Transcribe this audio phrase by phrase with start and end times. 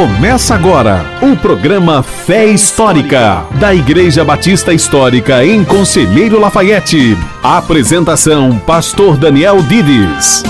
[0.00, 7.18] Começa agora o programa Fé Histórica, da Igreja Batista Histórica em Conselheiro Lafayette.
[7.42, 10.42] Apresentação: Pastor Daniel Dides.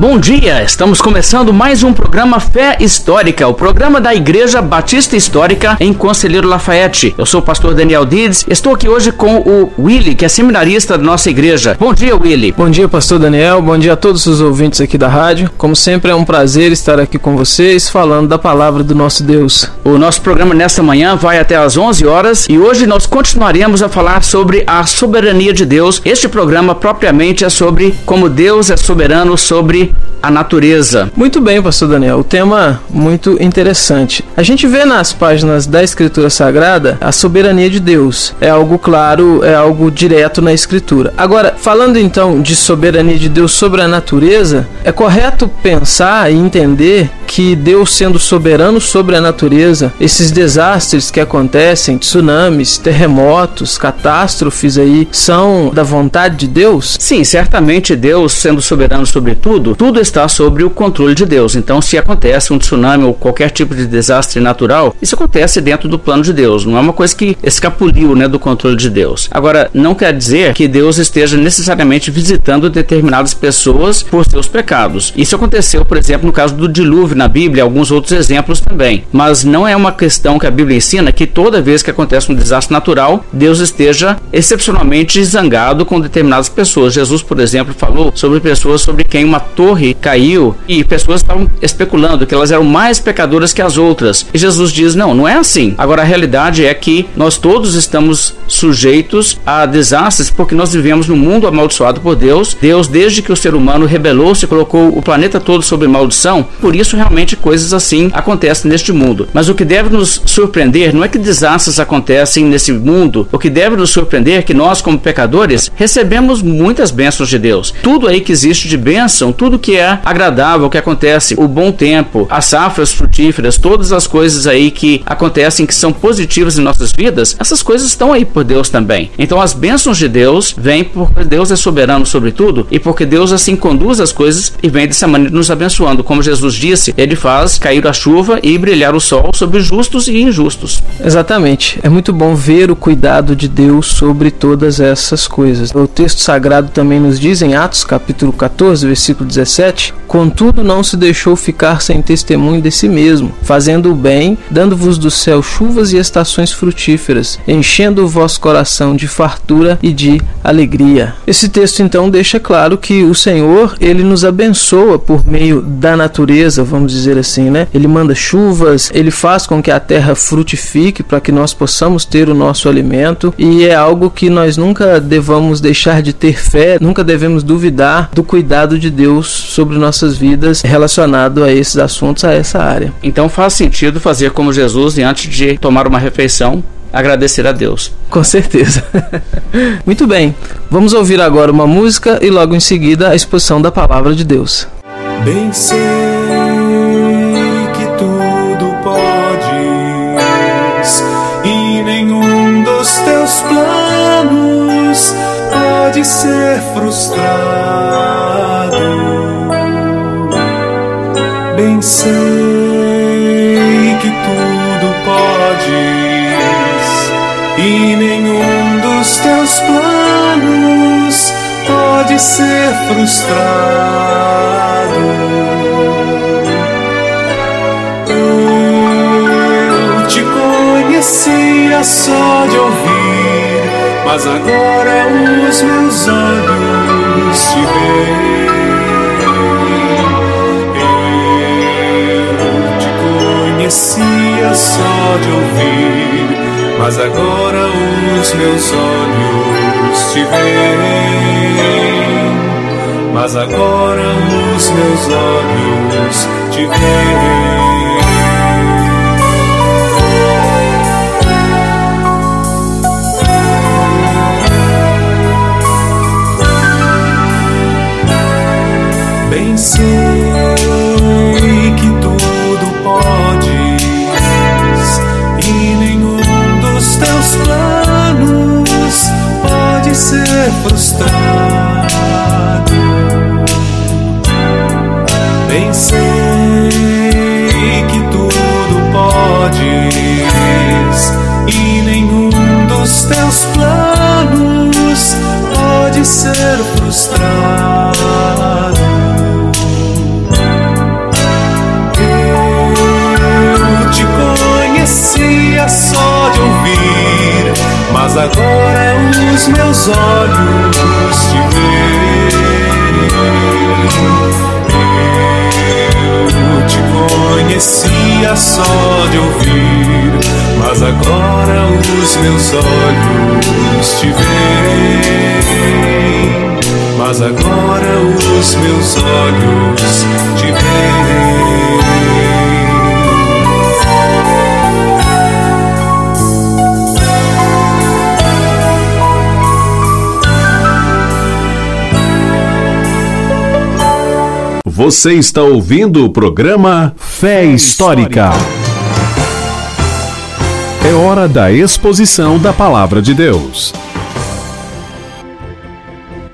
[0.00, 5.76] Bom dia, estamos começando mais um programa Fé Histórica, o programa da Igreja Batista Histórica
[5.78, 7.14] em Conselheiro Lafayette.
[7.18, 10.96] Eu sou o pastor Daniel Dides, estou aqui hoje com o Willy, que é seminarista
[10.96, 11.76] da nossa igreja.
[11.78, 12.50] Bom dia, Willy.
[12.50, 15.50] Bom dia, pastor Daniel, bom dia a todos os ouvintes aqui da rádio.
[15.58, 19.70] Como sempre, é um prazer estar aqui com vocês falando da palavra do nosso Deus.
[19.84, 23.88] O nosso programa nesta manhã vai até às 11 horas e hoje nós continuaremos a
[23.90, 26.00] falar sobre a soberania de Deus.
[26.06, 29.89] Este programa propriamente é sobre como Deus é soberano sobre
[30.22, 31.10] a natureza.
[31.16, 32.18] Muito bem, pastor Daniel.
[32.18, 34.24] O tema muito interessante.
[34.36, 38.34] A gente vê nas páginas da Escritura Sagrada a soberania de Deus.
[38.40, 41.12] É algo claro, é algo direto na Escritura.
[41.16, 47.10] Agora, falando então de soberania de Deus sobre a natureza, é correto pensar e entender
[47.30, 55.06] que Deus sendo soberano sobre a natureza, esses desastres que acontecem, tsunamis, terremotos, catástrofes aí,
[55.12, 56.96] são da vontade de Deus?
[56.98, 61.54] Sim, certamente Deus sendo soberano sobre tudo, tudo está sobre o controle de Deus.
[61.54, 66.00] Então, se acontece um tsunami ou qualquer tipo de desastre natural, isso acontece dentro do
[66.00, 66.64] plano de Deus.
[66.64, 69.28] Não é uma coisa que escapuliu né, do controle de Deus.
[69.30, 75.12] Agora, não quer dizer que Deus esteja necessariamente visitando determinadas pessoas por seus pecados.
[75.16, 79.04] Isso aconteceu, por exemplo, no caso do dilúvio na Bíblia, alguns outros exemplos também.
[79.12, 82.34] Mas não é uma questão que a Bíblia ensina que toda vez que acontece um
[82.34, 86.94] desastre natural, Deus esteja excepcionalmente zangado com determinadas pessoas.
[86.94, 92.26] Jesus, por exemplo, falou sobre pessoas sobre quem uma torre caiu e pessoas estavam especulando
[92.26, 94.26] que elas eram mais pecadoras que as outras.
[94.32, 95.74] E Jesus diz: não, não é assim.
[95.76, 101.16] Agora a realidade é que nós todos estamos sujeitos a desastres porque nós vivemos num
[101.16, 102.56] mundo amaldiçoado por Deus.
[102.60, 106.96] Deus, desde que o ser humano rebelou-se, colocou o planeta todo sob maldição, por isso
[106.96, 107.09] realmente
[107.40, 109.28] coisas assim acontecem neste mundo.
[109.32, 113.28] Mas o que deve nos surpreender não é que desastres acontecem nesse mundo.
[113.32, 117.74] O que deve nos surpreender é que nós, como pecadores, recebemos muitas bênçãos de Deus.
[117.82, 122.26] Tudo aí que existe de bênção, tudo que é agradável, que acontece, o bom tempo,
[122.30, 127.36] as safras frutíferas, todas as coisas aí que acontecem que são positivas em nossas vidas,
[127.38, 129.10] essas coisas estão aí por Deus também.
[129.18, 133.32] Então as bênçãos de Deus vêm porque Deus é soberano sobre tudo e porque Deus
[133.32, 136.04] assim conduz as coisas e vem dessa maneira nos abençoando.
[136.04, 140.20] Como Jesus disse, ele faz cair a chuva e brilhar o sol sobre justos e
[140.20, 140.82] injustos.
[141.02, 141.78] Exatamente.
[141.82, 145.70] É muito bom ver o cuidado de Deus sobre todas essas coisas.
[145.74, 150.96] O texto sagrado também nos diz em Atos capítulo 14, versículo 17, Contudo, não se
[150.96, 155.98] deixou ficar sem testemunho de si mesmo, fazendo o bem, dando-vos do céu chuvas e
[155.98, 161.14] estações frutíferas, enchendo o vosso coração de fartura e de alegria.
[161.28, 166.64] Esse texto então deixa claro que o Senhor, ele nos abençoa por meio da natureza,
[166.64, 167.66] vamos dizer assim, né?
[167.72, 172.28] Ele manda chuvas, ele faz com que a terra frutifique para que nós possamos ter
[172.28, 177.04] o nosso alimento e é algo que nós nunca devamos deixar de ter fé, nunca
[177.04, 182.58] devemos duvidar do cuidado de Deus sobre nossas vidas relacionado a esses assuntos, a essa
[182.58, 182.92] área.
[183.02, 186.62] Então faz sentido fazer como Jesus e antes de tomar uma refeição,
[186.92, 187.92] agradecer a Deus.
[188.08, 188.84] Com certeza.
[189.86, 190.34] Muito bem.
[190.70, 194.66] Vamos ouvir agora uma música e logo em seguida a exposição da palavra de Deus.
[195.24, 195.52] Bem
[202.80, 205.14] dos teus planos
[205.52, 207.20] pode ser frustrado
[211.56, 212.08] bem sei
[214.00, 215.68] que tudo podes
[217.58, 221.34] e nenhum dos teus planos
[221.66, 224.49] pode ser frustrado.
[231.84, 238.50] Só de ouvir, mas agora os meus olhos te veem.
[243.70, 246.26] conhecia só de ouvir,
[246.78, 247.68] mas agora
[248.20, 251.60] os meus olhos te veem.
[253.14, 254.02] Mas agora
[254.56, 257.79] os meus olhos te veem.
[269.30, 269.86] Bem sei
[271.76, 273.84] que tudo podes
[275.38, 276.16] e nenhum
[276.60, 279.04] dos teus planos
[279.40, 281.12] pode ser frustrado.
[285.46, 285.94] Bem sei
[287.88, 289.94] que tudo podes
[291.46, 292.30] e nenhum
[292.66, 295.14] dos teus planos
[295.54, 297.69] pode ser frustrado.
[305.00, 307.54] Conhecia só de ouvir,
[307.90, 308.96] mas agora
[309.34, 312.28] os meus olhos te veem.
[316.52, 318.62] Eu te conhecia só
[319.10, 320.12] de ouvir,
[320.58, 321.68] mas agora
[322.02, 325.40] os meus olhos te veem.
[326.98, 328.00] Mas agora
[328.38, 330.04] os meus olhos
[330.36, 331.99] te veem.
[344.80, 348.30] Você está ouvindo o programa Fé Histórica.
[350.82, 353.74] É hora da exposição da palavra de Deus.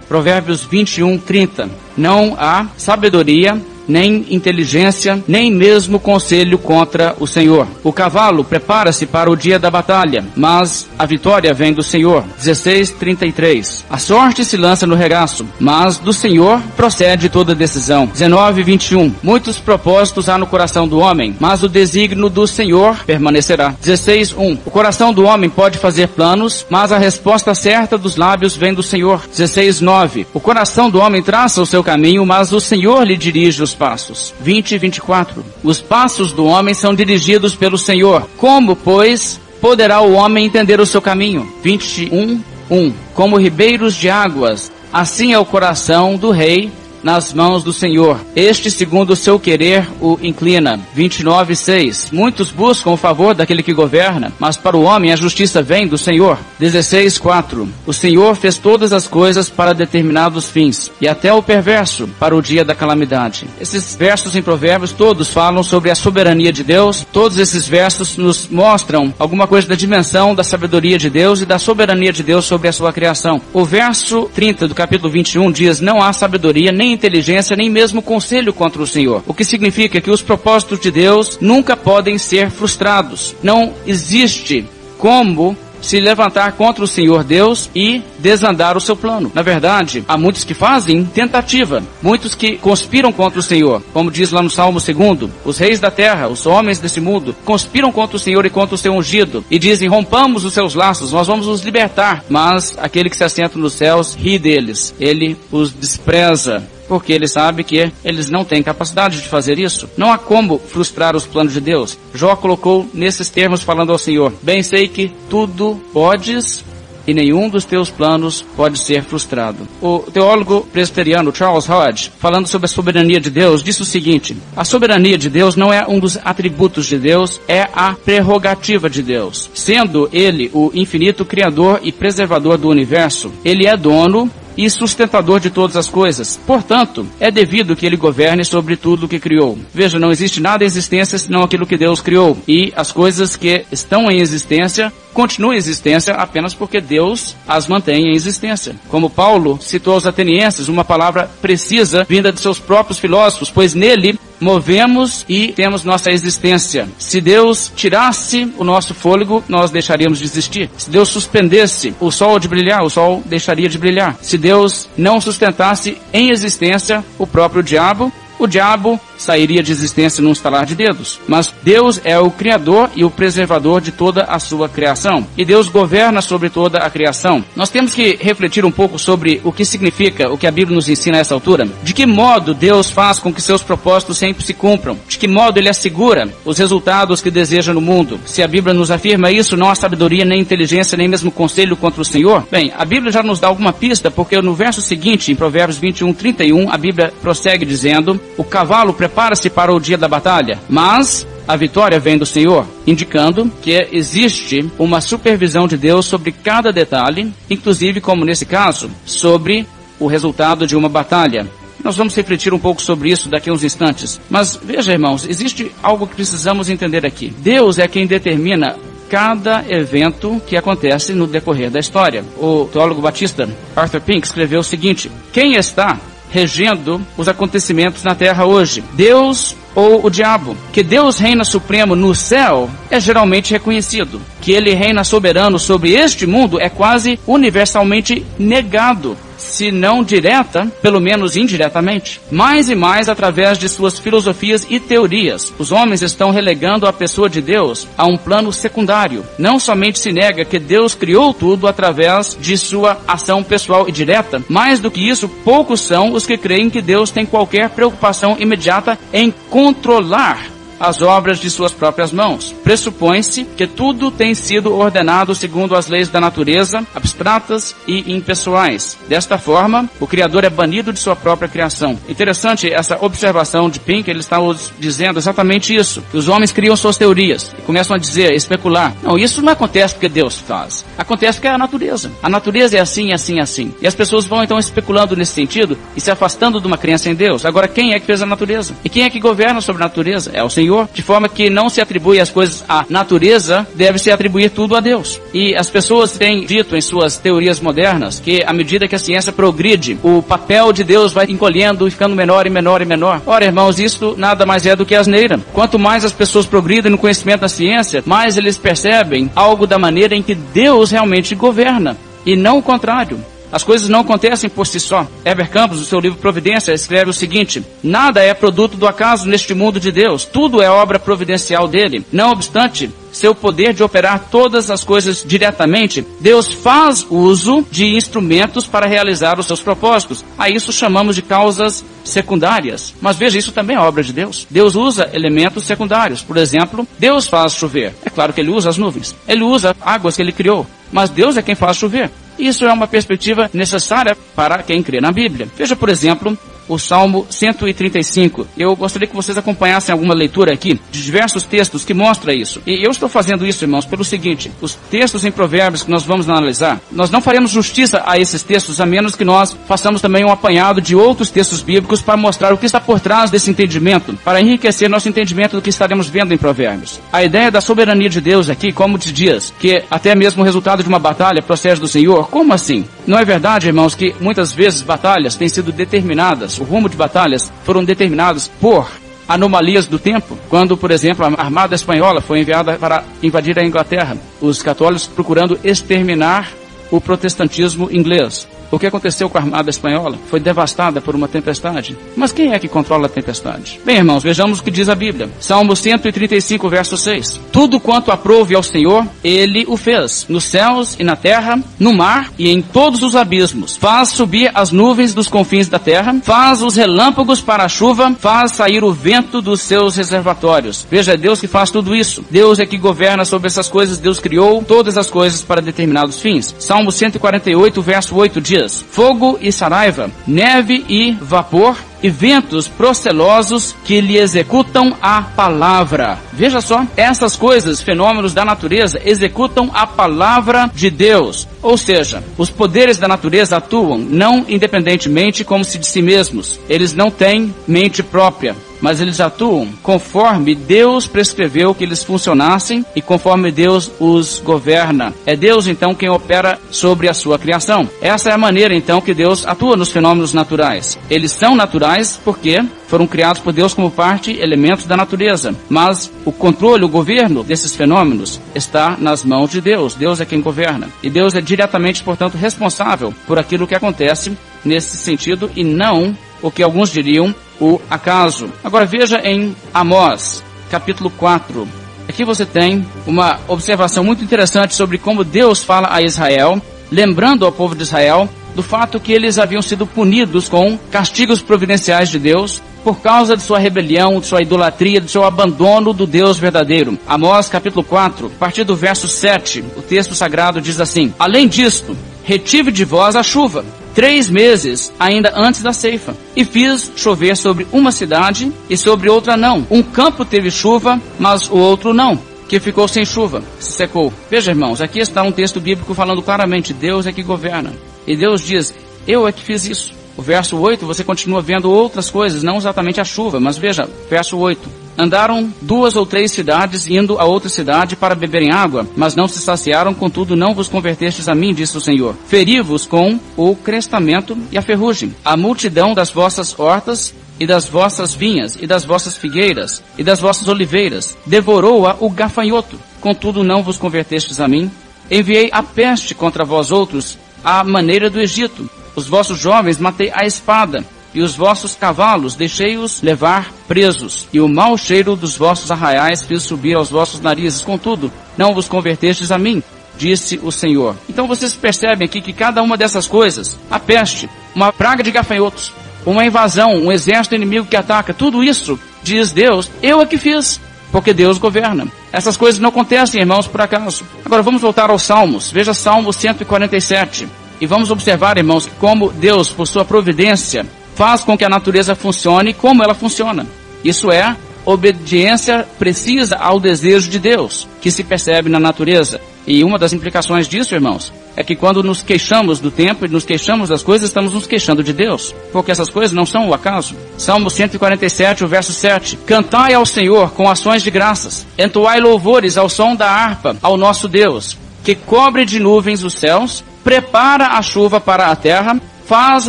[0.06, 1.68] Provérbios 21, 30.
[1.96, 7.66] Não há sabedoria nem inteligência, nem mesmo conselho contra o Senhor.
[7.82, 12.24] O cavalo prepara-se para o dia da batalha, mas a vitória vem do Senhor.
[12.38, 13.84] 16:33.
[13.88, 18.06] A sorte se lança no regaço, mas do Senhor procede toda decisão.
[18.06, 19.12] 19:21.
[19.22, 23.74] Muitos propósitos há no coração do homem, mas o desígnio do Senhor permanecerá.
[23.82, 24.58] 16:1.
[24.64, 28.82] O coração do homem pode fazer planos, mas a resposta certa dos lábios vem do
[28.82, 29.22] Senhor.
[29.34, 30.26] 16:9.
[30.32, 34.34] O coração do homem traça o seu caminho, mas o Senhor lhe dirige os passos.
[34.40, 35.44] 20 e 24.
[35.62, 38.28] Os passos do homem são dirigidos pelo Senhor.
[38.36, 41.48] Como, pois, poderá o homem entender o seu caminho?
[41.62, 42.92] 21, 1.
[43.14, 48.18] Como ribeiros de águas, assim é o coração do rei nas mãos do Senhor.
[48.34, 50.80] Este, segundo o seu querer, o inclina.
[50.94, 52.10] 29, 6.
[52.12, 55.98] Muitos buscam o favor daquele que governa, mas para o homem a justiça vem do
[55.98, 56.38] Senhor.
[56.58, 57.68] 16, 4.
[57.86, 62.42] O Senhor fez todas as coisas para determinados fins, e até o perverso para o
[62.42, 63.46] dia da calamidade.
[63.60, 67.06] Esses versos em Provérbios todos falam sobre a soberania de Deus.
[67.12, 71.58] Todos esses versos nos mostram alguma coisa da dimensão da sabedoria de Deus e da
[71.58, 73.40] soberania de Deus sobre a sua criação.
[73.52, 78.52] O verso 30 do capítulo 21 diz: Não há sabedoria nem inteligência, nem mesmo conselho
[78.52, 79.22] contra o Senhor.
[79.26, 83.34] O que significa que os propósitos de Deus nunca podem ser frustrados.
[83.42, 84.64] Não existe
[84.98, 89.30] como se levantar contra o Senhor Deus e desandar o seu plano.
[89.34, 94.30] Na verdade, há muitos que fazem tentativa, muitos que conspiram contra o Senhor, como diz
[94.30, 98.20] lá no Salmo 2, os reis da terra, os homens desse mundo, conspiram contra o
[98.20, 101.62] Senhor e contra o seu ungido, e dizem, rompamos os seus laços, nós vamos nos
[101.62, 107.28] libertar, mas aquele que se assenta nos céus ri deles, ele os despreza, porque ele
[107.28, 109.88] sabe que eles não têm capacidade de fazer isso.
[109.96, 111.98] Não há como frustrar os planos de Deus.
[112.14, 116.64] Jó colocou nesses termos falando ao Senhor: Bem sei que tudo podes
[117.06, 119.66] e nenhum dos teus planos pode ser frustrado.
[119.80, 124.64] O teólogo presbiteriano Charles Hodge, falando sobre a soberania de Deus, disse o seguinte: a
[124.64, 129.50] soberania de Deus não é um dos atributos de Deus, é a prerrogativa de Deus.
[129.54, 135.50] Sendo ele o infinito criador e preservador do universo, ele é dono e sustentador de
[135.50, 136.38] todas as coisas.
[136.46, 139.58] Portanto, é devido que ele governe sobre tudo o que criou.
[139.72, 142.36] Veja, não existe nada em existência senão aquilo que Deus criou.
[142.48, 148.08] E as coisas que estão em existência continuam em existência apenas porque Deus as mantém
[148.08, 148.76] em existência.
[148.88, 154.18] Como Paulo citou aos atenienses uma palavra precisa vinda de seus próprios filósofos, pois nele
[154.40, 156.88] movemos e temos nossa existência.
[156.98, 160.70] Se Deus tirasse o nosso fôlego, nós deixaríamos de existir.
[160.76, 164.16] Se Deus suspendesse o sol de brilhar, o sol deixaria de brilhar.
[164.20, 170.32] Se Deus não sustentasse em existência o próprio diabo, o diabo sairia de existência num
[170.32, 171.18] estalar de dedos.
[171.26, 175.26] Mas Deus é o Criador e o preservador de toda a sua criação.
[175.36, 177.44] E Deus governa sobre toda a criação.
[177.54, 180.88] Nós temos que refletir um pouco sobre o que significa o que a Bíblia nos
[180.88, 181.68] ensina a essa altura.
[181.82, 184.98] De que modo Deus faz com que seus propósitos sempre se cumpram?
[185.08, 188.20] De que modo Ele assegura os resultados que deseja no mundo?
[188.26, 192.02] Se a Bíblia nos afirma isso, não há sabedoria, nem inteligência, nem mesmo conselho contra
[192.02, 192.46] o Senhor?
[192.50, 196.12] Bem, a Bíblia já nos dá alguma pista, porque no verso seguinte, em Provérbios 21,
[196.12, 201.56] 31, a Bíblia prossegue dizendo: O cavalo prepara-se para o dia da batalha, mas a
[201.56, 208.00] vitória vem do Senhor, indicando que existe uma supervisão de Deus sobre cada detalhe, inclusive,
[208.00, 209.66] como nesse caso, sobre
[209.98, 211.46] o resultado de uma batalha.
[211.82, 214.20] Nós vamos refletir um pouco sobre isso daqui a uns instantes.
[214.28, 217.32] Mas veja, irmãos, existe algo que precisamos entender aqui.
[217.38, 218.76] Deus é quem determina
[219.08, 222.24] cada evento que acontece no decorrer da história.
[222.38, 228.44] O teólogo batista Arthur Pink escreveu o seguinte: Quem está regendo os acontecimentos na terra
[228.44, 228.82] hoje?
[228.92, 230.56] Deus ou o diabo?
[230.72, 234.20] Que Deus reina supremo no céu é geralmente reconhecido.
[234.40, 241.00] Que ele reina soberano sobre este mundo é quase universalmente negado se não direta, pelo
[241.00, 242.20] menos indiretamente.
[242.30, 247.28] Mais e mais através de suas filosofias e teorias, os homens estão relegando a pessoa
[247.28, 249.24] de Deus a um plano secundário.
[249.38, 254.42] Não somente se nega que Deus criou tudo através de sua ação pessoal e direta,
[254.48, 258.98] mais do que isso, poucos são os que creem que Deus tem qualquer preocupação imediata
[259.12, 262.54] em controlar as obras de suas próprias mãos.
[262.64, 268.96] Pressupõe-se que tudo tem sido ordenado segundo as leis da natureza, abstratas e impessoais.
[269.08, 271.98] Desta forma, o Criador é banido de sua própria criação.
[272.08, 274.38] Interessante essa observação de Pink, ele está
[274.78, 278.94] dizendo exatamente isso, que os homens criam suas teorias e começam a dizer, especular.
[279.02, 280.84] Não, isso não acontece porque Deus faz.
[280.98, 282.10] Acontece porque é a natureza.
[282.22, 283.74] A natureza é assim, assim, assim.
[283.80, 287.14] E as pessoas vão então especulando nesse sentido e se afastando de uma crença em
[287.14, 287.44] Deus.
[287.44, 288.74] Agora, quem é que fez a natureza?
[288.84, 290.30] E quem é que governa sobre a natureza?
[290.34, 294.10] É o Senhor De forma que não se atribui as coisas à natureza, deve se
[294.10, 295.20] atribuir tudo a Deus.
[295.32, 299.32] E as pessoas têm dito em suas teorias modernas que à medida que a ciência
[299.32, 303.22] progride, o papel de Deus vai encolhendo e ficando menor e menor e menor.
[303.26, 305.38] Ora, irmãos, isso nada mais é do que asneira.
[305.52, 310.14] Quanto mais as pessoas progridem no conhecimento da ciência, mais eles percebem algo da maneira
[310.14, 313.18] em que Deus realmente governa e não o contrário.
[313.50, 315.06] As coisas não acontecem por si só.
[315.24, 319.54] Heber Campos, no seu livro Providência, escreve o seguinte: Nada é produto do acaso neste
[319.54, 320.24] mundo de Deus.
[320.24, 322.04] Tudo é obra providencial dele.
[322.12, 328.66] Não obstante, seu poder de operar todas as coisas diretamente, Deus faz uso de instrumentos
[328.66, 330.24] para realizar os seus propósitos.
[330.36, 332.94] A isso chamamos de causas secundárias.
[333.00, 334.46] Mas veja, isso também é obra de Deus.
[334.50, 336.22] Deus usa elementos secundários.
[336.22, 337.94] Por exemplo, Deus faz chover.
[338.04, 339.14] É claro que ele usa as nuvens.
[339.26, 340.66] Ele usa águas que ele criou.
[340.92, 342.10] Mas Deus é quem faz chover.
[342.38, 345.48] Isso é uma perspectiva necessária para quem crê na Bíblia.
[345.56, 346.36] Veja, por exemplo,
[346.68, 348.46] o Salmo 135.
[348.56, 352.60] Eu gostaria que vocês acompanhassem alguma leitura aqui diversos textos que mostra isso.
[352.66, 356.28] E eu estou fazendo isso, irmãos, pelo seguinte: os textos em Provérbios que nós vamos
[356.28, 360.30] analisar, nós não faremos justiça a esses textos a menos que nós façamos também um
[360.30, 364.40] apanhado de outros textos bíblicos para mostrar o que está por trás desse entendimento, para
[364.40, 367.00] enriquecer nosso entendimento do que estaremos vendo em Provérbios.
[367.12, 370.82] A ideia da soberania de Deus aqui, como te diz, que até mesmo o resultado
[370.82, 372.84] de uma batalha procede do Senhor, como assim?
[373.06, 377.52] Não é verdade, irmãos, que muitas vezes batalhas têm sido determinadas o rumo de batalhas
[377.64, 378.88] foram determinados por
[379.28, 380.38] anomalias do tempo.
[380.48, 385.58] Quando, por exemplo, a Armada Espanhola foi enviada para invadir a Inglaterra, os católicos procurando
[385.64, 386.52] exterminar
[386.90, 388.46] o protestantismo inglês.
[388.70, 391.96] O que aconteceu com a Armada Espanhola foi devastada por uma tempestade.
[392.16, 393.80] Mas quem é que controla a tempestade?
[393.84, 395.28] Bem, irmãos, vejamos o que diz a Bíblia.
[395.38, 397.40] Salmo 135, verso 6.
[397.52, 402.32] Tudo quanto aprove ao Senhor, Ele o fez, nos céus e na terra, no mar
[402.38, 403.76] e em todos os abismos.
[403.76, 408.52] Faz subir as nuvens dos confins da terra, faz os relâmpagos para a chuva, faz
[408.52, 410.86] sair o vento dos seus reservatórios.
[410.90, 412.24] Veja, é Deus que faz tudo isso.
[412.30, 416.54] Deus é que governa sobre essas coisas, Deus criou todas as coisas para determinados fins.
[416.58, 423.74] Salmo 148, verso 8 diz dias: fogo e saraiva, neve e vapor, e ventos procelosos
[423.84, 426.16] que lhe executam a palavra.
[426.32, 431.48] Veja só, essas coisas, fenômenos da natureza, executam a palavra de Deus.
[431.60, 436.60] Ou seja, os poderes da natureza atuam não independentemente como se de si mesmos.
[436.68, 443.02] Eles não têm mente própria mas eles atuam conforme Deus prescreveu que eles funcionassem e
[443.02, 445.12] conforme Deus os governa.
[445.24, 447.88] É Deus então quem opera sobre a sua criação.
[448.00, 450.98] Essa é a maneira então que Deus atua nos fenômenos naturais.
[451.10, 455.54] Eles são naturais porque foram criados por Deus como parte, elementos da natureza.
[455.68, 459.94] Mas o controle, o governo desses fenômenos está nas mãos de Deus.
[459.94, 460.88] Deus é quem governa.
[461.02, 466.50] E Deus é diretamente, portanto, responsável por aquilo que acontece nesse sentido e não o
[466.50, 468.50] que alguns diriam o acaso.
[468.62, 471.66] Agora veja em Amós, capítulo 4.
[472.08, 476.60] Aqui você tem uma observação muito interessante sobre como Deus fala a Israel,
[476.90, 482.08] lembrando ao povo de Israel do fato que eles haviam sido punidos com castigos providenciais
[482.08, 486.38] de Deus por causa de sua rebelião, de sua idolatria, de seu abandono do Deus
[486.38, 486.98] verdadeiro.
[487.06, 491.94] Amós capítulo 4, a partir do verso 7, o texto sagrado diz assim: Além disto,
[492.24, 493.62] retive de vós a chuva,
[493.94, 496.16] três meses ainda antes da ceifa.
[496.34, 499.66] E fiz chover sobre uma cidade e sobre outra não.
[499.70, 502.18] Um campo teve chuva, mas o outro não.
[502.48, 504.10] Que ficou sem chuva, se secou.
[504.30, 507.72] Veja, irmãos, aqui está um texto bíblico falando claramente: Deus é que governa.
[508.06, 508.74] E Deus diz:
[509.06, 509.94] Eu é que fiz isso.
[510.16, 514.38] O verso 8, você continua vendo outras coisas, não exatamente a chuva, mas veja, verso
[514.38, 514.86] 8.
[514.98, 519.38] Andaram duas ou três cidades, indo a outra cidade para beberem água, mas não se
[519.40, 522.16] saciaram, contudo não vos convertestes a mim, disse o Senhor.
[522.26, 525.14] Feri-vos com o crestamento e a ferrugem.
[525.22, 530.18] A multidão das vossas hortas e das vossas vinhas, e das vossas figueiras, e das
[530.18, 531.14] vossas oliveiras.
[531.26, 532.78] Devorou-a o gafanhoto.
[532.98, 534.70] Contudo, não vos convertestes a mim.
[535.10, 538.68] Enviei a peste contra vós outros, à maneira do Egito.
[538.94, 540.84] Os vossos jovens matei a espada,
[541.16, 546.42] e os vossos cavalos deixei-os levar presos, e o mau cheiro dos vossos arraiais fiz
[546.42, 547.62] subir aos vossos narizes.
[547.62, 549.62] Contudo, não vos convertestes a mim,
[549.96, 550.94] disse o Senhor.
[551.08, 555.72] Então vocês percebem aqui que cada uma dessas coisas, a peste, uma praga de gafanhotos,
[556.04, 560.60] uma invasão, um exército inimigo que ataca, tudo isso, diz Deus, eu é que fiz,
[560.92, 561.88] porque Deus governa.
[562.16, 564.02] Essas coisas não acontecem, irmãos, por acaso.
[564.24, 565.50] Agora vamos voltar aos Salmos.
[565.50, 567.28] Veja Salmo 147.
[567.60, 572.54] E vamos observar, irmãos, como Deus, por sua providência, faz com que a natureza funcione
[572.54, 573.46] como ela funciona.
[573.84, 579.20] Isso é obediência precisa ao desejo de Deus, que se percebe na natureza.
[579.46, 583.24] E uma das implicações disso, irmãos, é que quando nos queixamos do tempo e nos
[583.24, 586.96] queixamos das coisas, estamos nos queixando de Deus, porque essas coisas não são o acaso.
[587.18, 589.18] Salmo 147, o verso 7.
[589.26, 594.08] Cantai ao Senhor com ações de graças, entoai louvores ao som da harpa ao nosso
[594.08, 599.48] Deus, que cobre de nuvens os céus, prepara a chuva para a terra, faz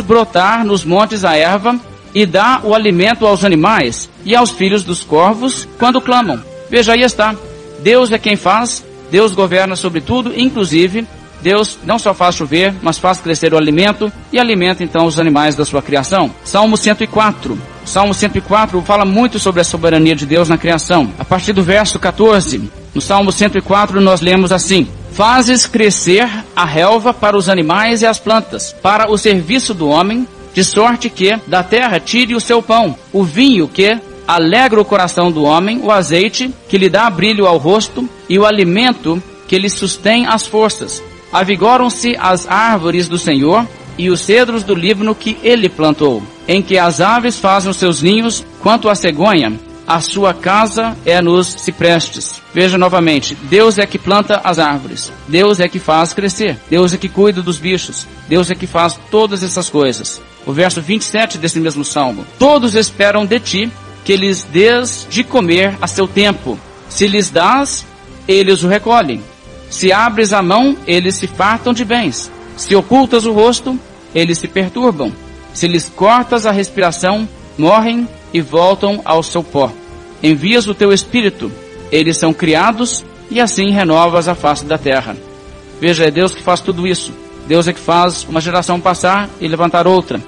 [0.00, 1.80] brotar nos montes a erva
[2.14, 6.42] e dá o alimento aos animais e aos filhos dos corvos quando clamam.
[6.68, 7.34] Veja aí está.
[7.80, 11.06] Deus é quem faz, Deus governa sobre tudo, inclusive
[11.42, 15.54] Deus não só faz chover, mas faz crescer o alimento e alimenta então os animais
[15.54, 16.30] da sua criação.
[16.44, 17.58] Salmo 104.
[17.84, 21.10] Salmo 104 fala muito sobre a soberania de Deus na criação.
[21.18, 27.14] A partir do verso 14, no Salmo 104 nós lemos assim: Fazes crescer a relva
[27.14, 31.62] para os animais e as plantas, para o serviço do homem, de sorte que da
[31.62, 36.52] terra tire o seu pão, o vinho que alegra o coração do homem, o azeite
[36.68, 41.02] que lhe dá brilho ao rosto e o alimento que lhe sustém as forças.
[41.32, 46.78] Avigoram-se as árvores do Senhor e os cedros do Líbano que ele plantou, em que
[46.78, 49.52] as aves fazem os seus ninhos, quanto a cegonha,
[49.88, 52.42] a sua casa é nos ciprestes.
[52.52, 56.98] Veja novamente, Deus é que planta as árvores, Deus é que faz crescer, Deus é
[56.98, 60.20] que cuida dos bichos, Deus é que faz todas essas coisas.
[60.46, 63.72] O verso 27 desse mesmo salmo: Todos esperam de ti
[64.04, 66.58] que lhes dês de comer a seu tempo.
[66.88, 67.86] Se lhes dás,
[68.26, 69.22] eles o recolhem.
[69.70, 72.30] Se abres a mão, eles se fartam de bens.
[72.56, 73.78] Se ocultas o rosto,
[74.14, 75.12] eles se perturbam.
[75.52, 79.72] Se lhes cortas a respiração, morrem e voltam ao seu pó.
[80.22, 81.50] Envias o teu espírito,
[81.90, 85.16] eles são criados e assim renovas a face da terra.
[85.80, 87.12] Veja, é Deus que faz tudo isso.
[87.46, 90.20] Deus é que faz uma geração passar e levantar outra.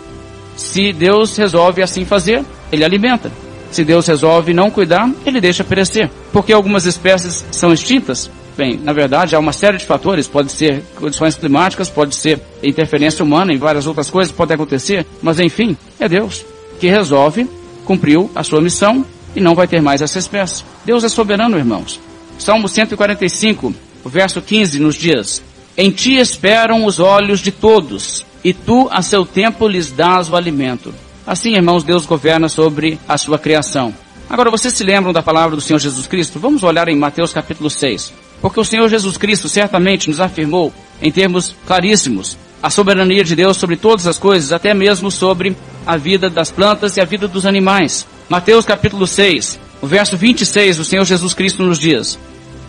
[0.57, 3.31] Se Deus resolve assim fazer, ele alimenta.
[3.71, 6.11] Se Deus resolve não cuidar, ele deixa perecer.
[6.33, 8.31] Porque algumas espécies são extintas?
[8.57, 10.29] Bem, na verdade, há uma série de fatores.
[10.29, 15.07] Pode ser condições climáticas, pode ser interferência humana e várias outras coisas podem acontecer.
[15.23, 16.45] Mas enfim, é Deus
[16.79, 17.49] que resolve,
[17.85, 19.05] cumpriu a sua missão
[19.37, 20.65] e não vai ter mais essa espécie.
[20.85, 22.01] Deus é soberano, irmãos.
[22.39, 25.43] Salmo 145, o verso 15 nos diz:
[25.77, 30.37] Em ti esperam os olhos de todos, e tu a seu tempo lhes dás o
[30.37, 30.93] alimento.
[31.27, 33.95] Assim, irmãos, Deus governa sobre a sua criação.
[34.29, 36.39] Agora, vocês se lembram da palavra do Senhor Jesus Cristo?
[36.39, 38.13] Vamos olhar em Mateus capítulo 6.
[38.41, 43.57] Porque o Senhor Jesus Cristo certamente nos afirmou, em termos claríssimos, a soberania de Deus
[43.57, 47.47] sobre todas as coisas, até mesmo sobre a vida das plantas e a vida dos
[47.47, 48.07] animais.
[48.29, 52.19] Mateus capítulo 6, o verso 26, o Senhor Jesus Cristo nos diz: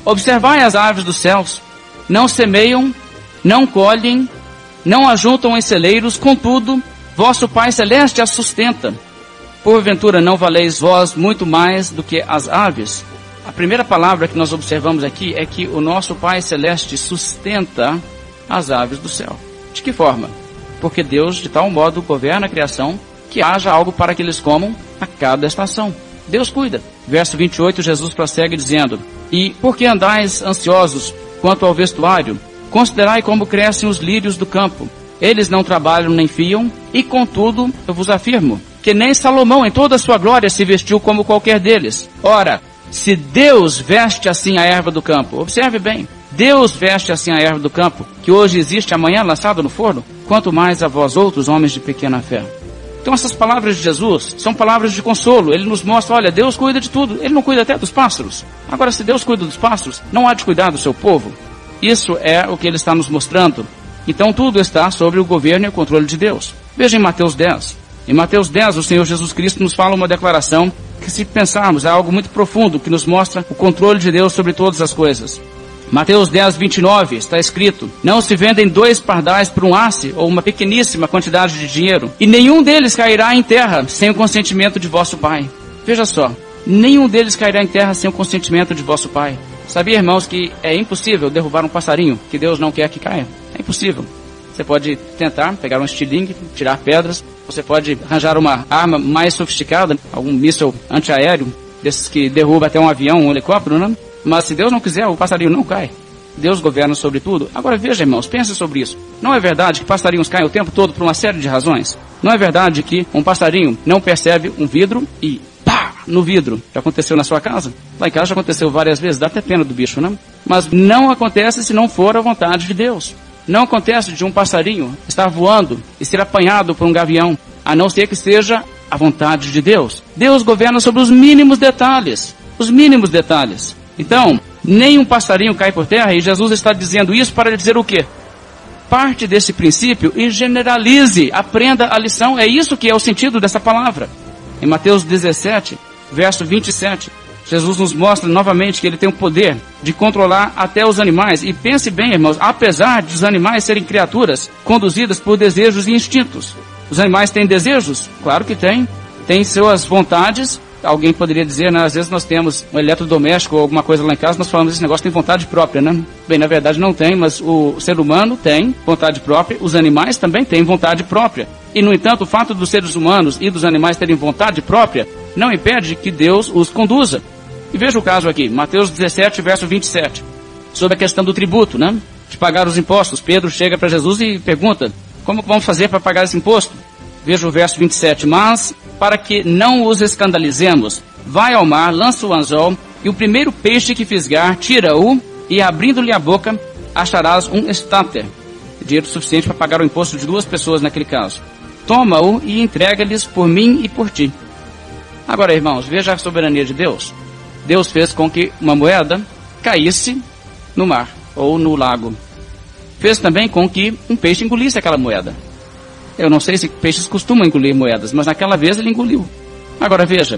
[0.06, 1.62] Observai as aves dos céus,
[2.08, 2.94] não semeiam,
[3.44, 4.28] não colhem,
[4.84, 6.82] não ajuntam em celeiros, contudo,
[7.16, 8.94] Vosso Pai Celeste as sustenta.
[9.64, 13.04] Porventura não valeis vós muito mais do que as aves?
[13.46, 18.00] A primeira palavra que nós observamos aqui é que o nosso Pai Celeste sustenta
[18.50, 19.36] as aves do céu.
[19.74, 20.30] De que forma?
[20.80, 23.00] Porque Deus, de tal modo, governa a criação
[23.30, 25.94] que haja algo para que eles comam a cada estação.
[26.28, 26.82] Deus cuida.
[27.08, 29.00] Verso 28, Jesus prossegue dizendo:
[29.32, 32.40] E por que andais ansiosos quanto ao vestuário?
[32.70, 34.88] Considerai como crescem os lírios do campo
[35.22, 39.96] eles não trabalham nem fiam, e contudo, eu vos afirmo, que nem Salomão em toda
[39.96, 42.10] a sua glória se vestiu como qualquer deles.
[42.24, 42.60] Ora,
[42.92, 47.60] se Deus veste assim a erva do campo, observe bem, Deus veste assim a erva
[47.60, 51.72] do campo, que hoje existe amanhã lançada no forno, quanto mais a vós outros, homens
[51.72, 52.44] de pequena fé.
[53.02, 55.52] Então essas palavras de Jesus são palavras de consolo.
[55.52, 57.18] Ele nos mostra, olha, Deus cuida de tudo.
[57.20, 58.46] Ele não cuida até dos pássaros.
[58.72, 61.34] Agora, se Deus cuida dos pássaros, não há de cuidar do seu povo.
[61.82, 63.66] Isso é o que ele está nos mostrando.
[64.08, 66.54] Então tudo está sobre o governo e o controle de Deus.
[66.78, 67.81] Veja em Mateus 10.
[68.08, 71.90] Em Mateus 10, o Senhor Jesus Cristo nos fala uma declaração que, se pensarmos, é
[71.90, 75.42] algo muito profundo que nos mostra o controle de Deus sobre todas as coisas.
[75.92, 80.42] Mateus 10, 29 está escrito: Não se vendem dois pardais por um asse ou uma
[80.42, 85.18] pequeníssima quantidade de dinheiro, e nenhum deles cairá em terra sem o consentimento de vosso
[85.18, 85.50] Pai.
[85.86, 86.32] Veja só,
[86.66, 89.38] nenhum deles cairá em terra sem o consentimento de vosso Pai.
[89.68, 93.28] Sabia, irmãos, que é impossível derrubar um passarinho que Deus não quer que caia?
[93.54, 94.06] É impossível.
[94.54, 97.24] Você pode tentar pegar um estilingue, tirar pedras.
[97.46, 102.88] Você pode arranjar uma arma mais sofisticada, algum míssil antiaéreo, desses que derruba até um
[102.88, 103.96] avião, um helicóptero, né?
[104.24, 105.90] Mas se Deus não quiser, o passarinho não cai.
[106.38, 107.50] Deus governa sobre tudo.
[107.54, 108.98] Agora veja, irmãos, pense sobre isso.
[109.22, 111.98] Não é verdade que passarinhos caem o tempo todo por uma série de razões?
[112.22, 116.62] Não é verdade que um passarinho não percebe um vidro e pá no vidro?
[116.74, 117.74] Já aconteceu na sua casa?
[118.00, 120.18] Lá em casa já aconteceu várias vezes, dá até pena do bicho, né?
[120.46, 123.16] Mas não acontece se não for a vontade de Deus.
[123.48, 127.90] Não acontece de um passarinho estar voando e ser apanhado por um gavião, a não
[127.90, 130.04] ser que seja a vontade de Deus.
[130.16, 132.36] Deus governa sobre os mínimos detalhes.
[132.58, 133.76] Os mínimos detalhes.
[133.98, 137.84] Então, nem um passarinho cai por terra e Jesus está dizendo isso para dizer o
[137.84, 138.06] quê?
[138.90, 142.38] Parte desse princípio e generalize, aprenda a lição.
[142.38, 144.10] É isso que é o sentido dessa palavra.
[144.62, 145.78] Em Mateus 17,
[146.12, 147.10] verso 27,
[147.52, 151.44] Jesus nos mostra novamente que ele tem o poder de controlar até os animais.
[151.44, 156.56] E pense bem, irmãos, apesar de os animais serem criaturas conduzidas por desejos e instintos.
[156.90, 158.10] Os animais têm desejos?
[158.24, 158.88] Claro que têm.
[159.28, 160.62] Têm suas vontades.
[160.82, 161.84] Alguém poderia dizer, né?
[161.84, 164.82] Às vezes nós temos um eletrodoméstico ou alguma coisa lá em casa, nós falamos esse
[164.82, 166.02] negócio tem vontade própria, né?
[166.30, 170.46] Bem, na verdade não tem, mas o ser humano tem vontade própria, os animais também
[170.46, 171.48] têm vontade própria.
[171.76, 175.52] E, no entanto, o fato dos seres humanos e dos animais terem vontade própria não
[175.52, 177.22] impede que Deus os conduza.
[177.74, 180.24] E veja o caso aqui, Mateus 17, verso 27,
[180.74, 181.96] sobre a questão do tributo, né?
[182.30, 183.22] De pagar os impostos.
[183.22, 184.92] Pedro chega para Jesus e pergunta:
[185.24, 186.74] Como vamos fazer para pagar esse imposto?
[187.26, 188.26] Veja o verso 27.
[188.26, 193.52] Mas, para que não os escandalizemos, vai ao mar, lança o anzol, e o primeiro
[193.52, 196.60] peixe que fisgar, tira-o, e abrindo-lhe a boca,
[196.94, 198.26] acharás um estáter.
[198.84, 201.42] Dinheiro suficiente para pagar o imposto de duas pessoas naquele caso.
[201.86, 204.32] Toma-o e entrega-lhes por mim e por ti.
[205.28, 207.14] Agora, irmãos, veja a soberania de Deus.
[207.72, 209.22] Deus fez com que uma moeda
[209.64, 210.22] caísse
[210.76, 212.14] no mar ou no lago.
[213.00, 215.34] Fez também com que um peixe engolisse aquela moeda.
[216.18, 219.26] Eu não sei se peixes costumam engolir moedas, mas naquela vez ele engoliu.
[219.80, 220.38] Agora veja,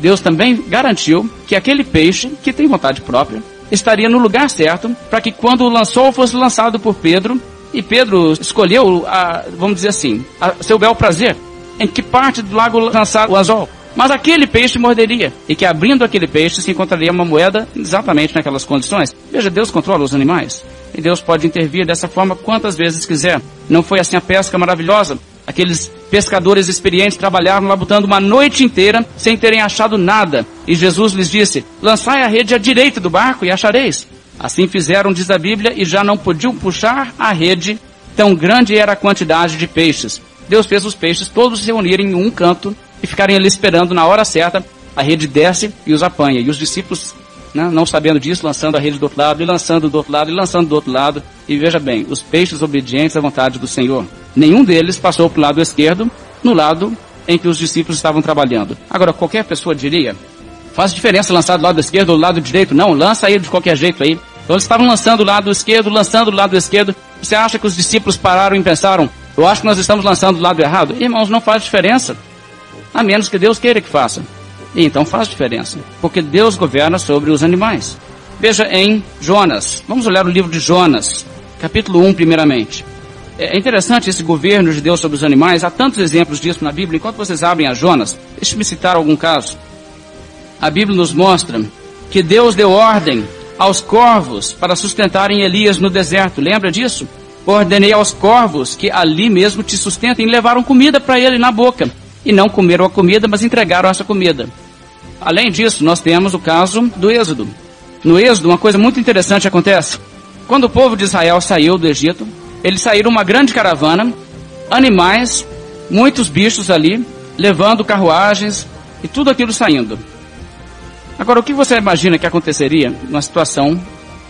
[0.00, 5.20] Deus também garantiu que aquele peixe, que tem vontade própria, estaria no lugar certo para
[5.20, 7.40] que quando o lançou fosse lançado por Pedro,
[7.72, 11.36] e Pedro escolheu, a, vamos dizer assim, a seu bel prazer,
[11.78, 13.68] em que parte do lago lançar o anzol.
[13.96, 18.64] Mas aquele peixe morderia, e que abrindo aquele peixe se encontraria uma moeda exatamente naquelas
[18.64, 19.14] condições.
[19.30, 20.64] Veja, Deus controla os animais.
[20.94, 23.40] E Deus pode intervir dessa forma quantas vezes quiser.
[23.68, 25.18] Não foi assim a pesca maravilhosa.
[25.46, 30.46] Aqueles pescadores experientes trabalharam lá botando uma noite inteira sem terem achado nada.
[30.66, 34.08] E Jesus lhes disse: Lançai a rede à direita do barco e achareis.
[34.38, 37.78] Assim fizeram, diz a Bíblia, e já não podiam puxar a rede,
[38.16, 40.20] tão grande era a quantidade de peixes.
[40.48, 44.06] Deus fez os peixes todos se reunirem em um canto e ficarem ali esperando na
[44.06, 44.64] hora certa,
[44.96, 46.40] a rede desce e os apanha.
[46.40, 47.14] E os discípulos,
[47.54, 50.30] né, não sabendo disso, lançando a rede do outro lado, e lançando do outro lado,
[50.30, 51.22] e lançando do outro lado.
[51.46, 54.06] E veja bem, os peixes obedientes à vontade do Senhor.
[54.34, 56.10] Nenhum deles passou para o lado esquerdo,
[56.42, 56.96] no lado
[57.28, 58.76] em que os discípulos estavam trabalhando.
[58.88, 60.16] Agora, qualquer pessoa diria,
[60.72, 62.74] faz diferença lançar do lado esquerdo ou do lado direito?
[62.74, 64.12] Não, lança ele de qualquer jeito aí.
[64.44, 66.94] Então eles estavam lançando do lado esquerdo, lançando do lado esquerdo.
[67.20, 70.42] Você acha que os discípulos pararam e pensaram, eu acho que nós estamos lançando do
[70.42, 70.94] lado errado?
[70.98, 72.16] Irmãos, não faz diferença
[72.94, 74.22] a menos que Deus queira que faça.
[74.74, 77.98] E então faz diferença, porque Deus governa sobre os animais.
[78.40, 81.26] Veja em Jonas, vamos olhar o livro de Jonas,
[81.60, 82.84] capítulo 1, primeiramente.
[83.38, 86.98] É interessante esse governo de Deus sobre os animais, há tantos exemplos disso na Bíblia.
[86.98, 89.56] Enquanto vocês abrem a Jonas, deixe-me citar algum caso.
[90.60, 91.60] A Bíblia nos mostra
[92.10, 93.24] que Deus deu ordem
[93.58, 96.40] aos corvos para sustentarem Elias no deserto.
[96.40, 97.08] Lembra disso?
[97.46, 101.90] Ordenei aos corvos que ali mesmo te sustentem e levaram comida para ele na boca
[102.24, 104.48] e não comeram a comida, mas entregaram essa comida.
[105.20, 107.48] Além disso, nós temos o caso do Êxodo.
[108.02, 109.98] No Êxodo, uma coisa muito interessante acontece.
[110.46, 112.26] Quando o povo de Israel saiu do Egito,
[112.62, 114.12] eles saíram uma grande caravana,
[114.70, 115.46] animais,
[115.90, 117.04] muitos bichos ali,
[117.38, 118.66] levando carruagens
[119.02, 119.98] e tudo aquilo saindo.
[121.18, 123.80] Agora, o que você imagina que aconteceria numa situação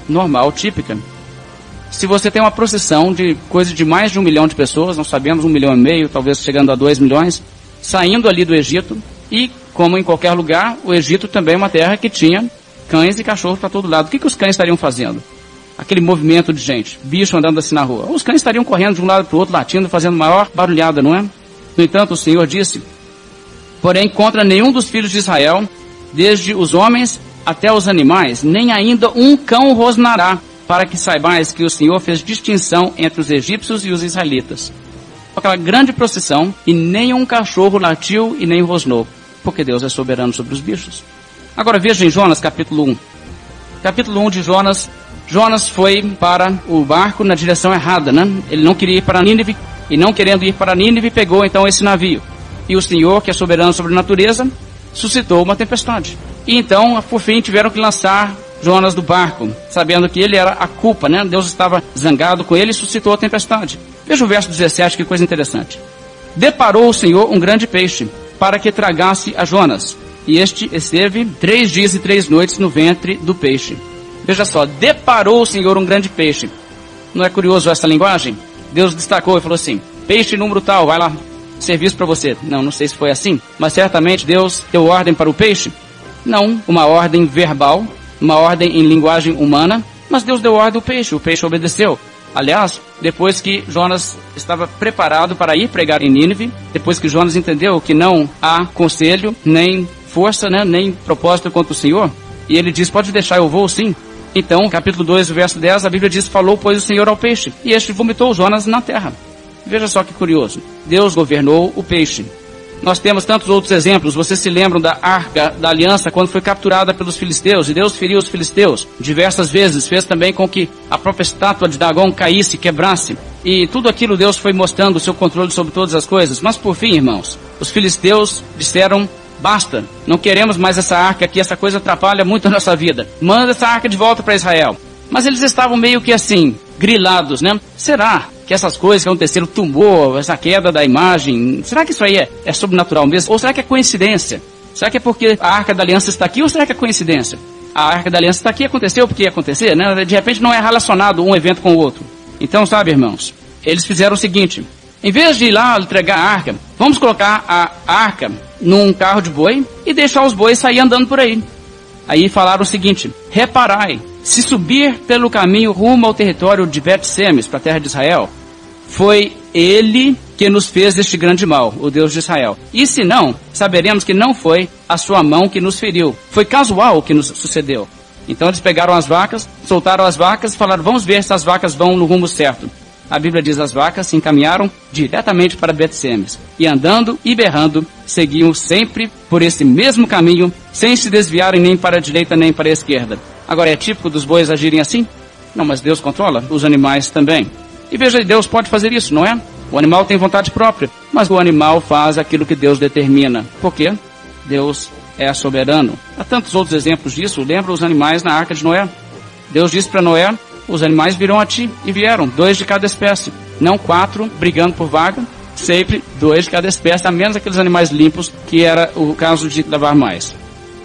[0.09, 0.97] normal, típica?
[1.91, 5.07] Se você tem uma procissão de coisa de mais de um milhão de pessoas, nós
[5.07, 7.43] sabemos um milhão e meio, talvez chegando a dois milhões,
[7.85, 8.97] saindo ali do Egito
[9.31, 12.51] e, como em qualquer lugar, o Egito também é uma terra que tinha
[12.88, 14.07] cães e cachorros para todo lado.
[14.07, 15.23] O que, que os cães estariam fazendo?
[15.77, 18.11] Aquele movimento de gente, bicho andando assim na rua.
[18.11, 21.14] Os cães estariam correndo de um lado para o outro, latindo, fazendo maior barulhada, não
[21.14, 21.27] é?
[21.77, 22.83] No entanto, o Senhor disse:
[23.83, 25.68] Porém, contra nenhum dos filhos de Israel,
[26.11, 31.64] desde os homens até os animais, nem ainda um cão rosnará, para que saibais que
[31.64, 34.73] o Senhor fez distinção entre os egípcios e os israelitas.
[35.37, 39.07] Aquela grande procissão, e nem um cachorro latiu e nem rosnou,
[39.42, 41.03] porque Deus é soberano sobre os bichos.
[41.57, 42.97] Agora veja em Jonas capítulo 1.
[43.83, 44.88] Capítulo 1 de Jonas,
[45.27, 48.31] Jonas foi para o barco na direção errada, né?
[48.51, 49.57] Ele não queria ir para Nínive,
[49.90, 52.23] e não querendo ir para Nínive, pegou então esse navio.
[52.68, 54.49] E o Senhor, que é soberano sobre a natureza,
[54.92, 56.16] suscitou uma tempestade.
[56.47, 60.66] E então, por fim, tiveram que lançar Jonas do barco, sabendo que ele era a
[60.66, 61.25] culpa, né?
[61.25, 63.79] Deus estava zangado com ele e suscitou a tempestade.
[64.07, 65.79] Veja o verso 17, que coisa interessante.
[66.37, 69.97] Deparou o Senhor um grande peixe, para que tragasse a Jonas.
[70.27, 73.77] E este esteve três dias e três noites no ventre do peixe.
[74.25, 76.51] Veja só, deparou o Senhor um grande peixe.
[77.14, 78.37] Não é curioso essa linguagem?
[78.73, 81.12] Deus destacou e falou assim: peixe número tal, vai lá,
[81.61, 82.37] serviço para você.
[82.43, 85.71] Não, não sei se foi assim, mas certamente Deus deu ordem para o peixe.
[86.25, 87.87] Não, uma ordem verbal,
[88.21, 91.99] uma ordem em linguagem humana, mas Deus deu ordem ao peixe, o peixe obedeceu.
[92.35, 97.81] Aliás, depois que Jonas estava preparado para ir pregar em Nínive, depois que Jonas entendeu
[97.81, 102.11] que não há conselho, nem força, né, nem propósito contra o Senhor,
[102.49, 103.94] e ele diz: Pode deixar, eu vou sim.
[104.35, 107.73] Então, capítulo 2, verso 10, a Bíblia diz: Falou, pois, o Senhor ao peixe, e
[107.73, 109.12] este vomitou Jonas na terra.
[109.64, 110.61] Veja só que curioso.
[110.87, 112.27] Deus governou o peixe.
[112.85, 114.14] Nós temos tantos outros exemplos.
[114.14, 118.18] Vocês se lembram da arca da aliança quando foi capturada pelos filisteus e Deus feriu
[118.18, 119.88] os filisteus diversas vezes.
[119.88, 123.16] Fez também com que a própria estátua de Dagon caísse, quebrasse.
[123.42, 126.42] E tudo aquilo Deus foi mostrando o seu controle sobre todas as coisas.
[126.42, 129.09] Mas por fim, irmãos, os filisteus disseram
[129.40, 133.09] Basta, não queremos mais essa arca aqui, essa coisa atrapalha muito a nossa vida.
[133.20, 134.77] Manda essa arca de volta para Israel.
[135.14, 137.61] Mas eles estavam meio que assim, grilados, né?
[137.77, 142.16] Será que essas coisas que aconteceram, tumor, essa queda da imagem, será que isso aí
[142.16, 143.33] é, é sobrenatural mesmo?
[143.33, 144.42] Ou será que é coincidência?
[144.74, 147.38] Será que é porque a Arca da Aliança está aqui ou será que é coincidência?
[147.72, 150.05] A Arca da Aliança está aqui, aconteceu porque ia acontecer, né?
[150.05, 152.05] De repente não é relacionado um evento com o outro.
[152.40, 153.33] Então, sabe, irmãos,
[153.64, 154.66] eles fizeram o seguinte:
[155.00, 159.31] em vez de ir lá entregar a arca, vamos colocar a arca num carro de
[159.31, 161.40] boi e deixar os bois sair andando por aí.
[162.07, 167.59] Aí falaram o seguinte: reparai, se subir pelo caminho rumo ao território de Bet-Semes, para
[167.59, 168.29] a terra de Israel,
[168.88, 172.57] foi ele que nos fez este grande mal, o Deus de Israel.
[172.73, 176.14] E se não, saberemos que não foi a sua mão que nos feriu.
[176.31, 177.88] Foi casual o que nos sucedeu.
[178.29, 181.75] Então eles pegaram as vacas, soltaram as vacas e falaram: vamos ver se as vacas
[181.75, 182.71] vão no rumo certo.
[183.11, 188.53] A Bíblia diz: as vacas se encaminharam diretamente para Bet-Semes e andando e berrando seguiam
[188.55, 192.73] sempre por esse mesmo caminho, sem se desviarem nem para a direita nem para a
[192.73, 193.19] esquerda.
[193.47, 195.07] Agora, é típico dos bois agirem assim?
[195.55, 197.51] Não, mas Deus controla os animais também.
[197.90, 199.40] E veja, Deus pode fazer isso, não é?
[199.71, 203.45] O animal tem vontade própria, mas o animal faz aquilo que Deus determina.
[203.61, 203.93] Por quê?
[204.47, 205.99] Deus é soberano.
[206.19, 207.43] Há tantos outros exemplos disso.
[207.43, 208.88] Lembra os animais na arca de Noé?
[209.51, 210.35] Deus disse para Noé:
[210.68, 211.70] os animais virão a ti.
[211.85, 213.33] E vieram, dois de cada espécie.
[213.61, 215.22] Não quatro brigando por vaga,
[215.57, 219.62] sempre dois de cada espécie, a menos aqueles animais limpos, que era o caso de
[219.62, 220.35] lavar mais.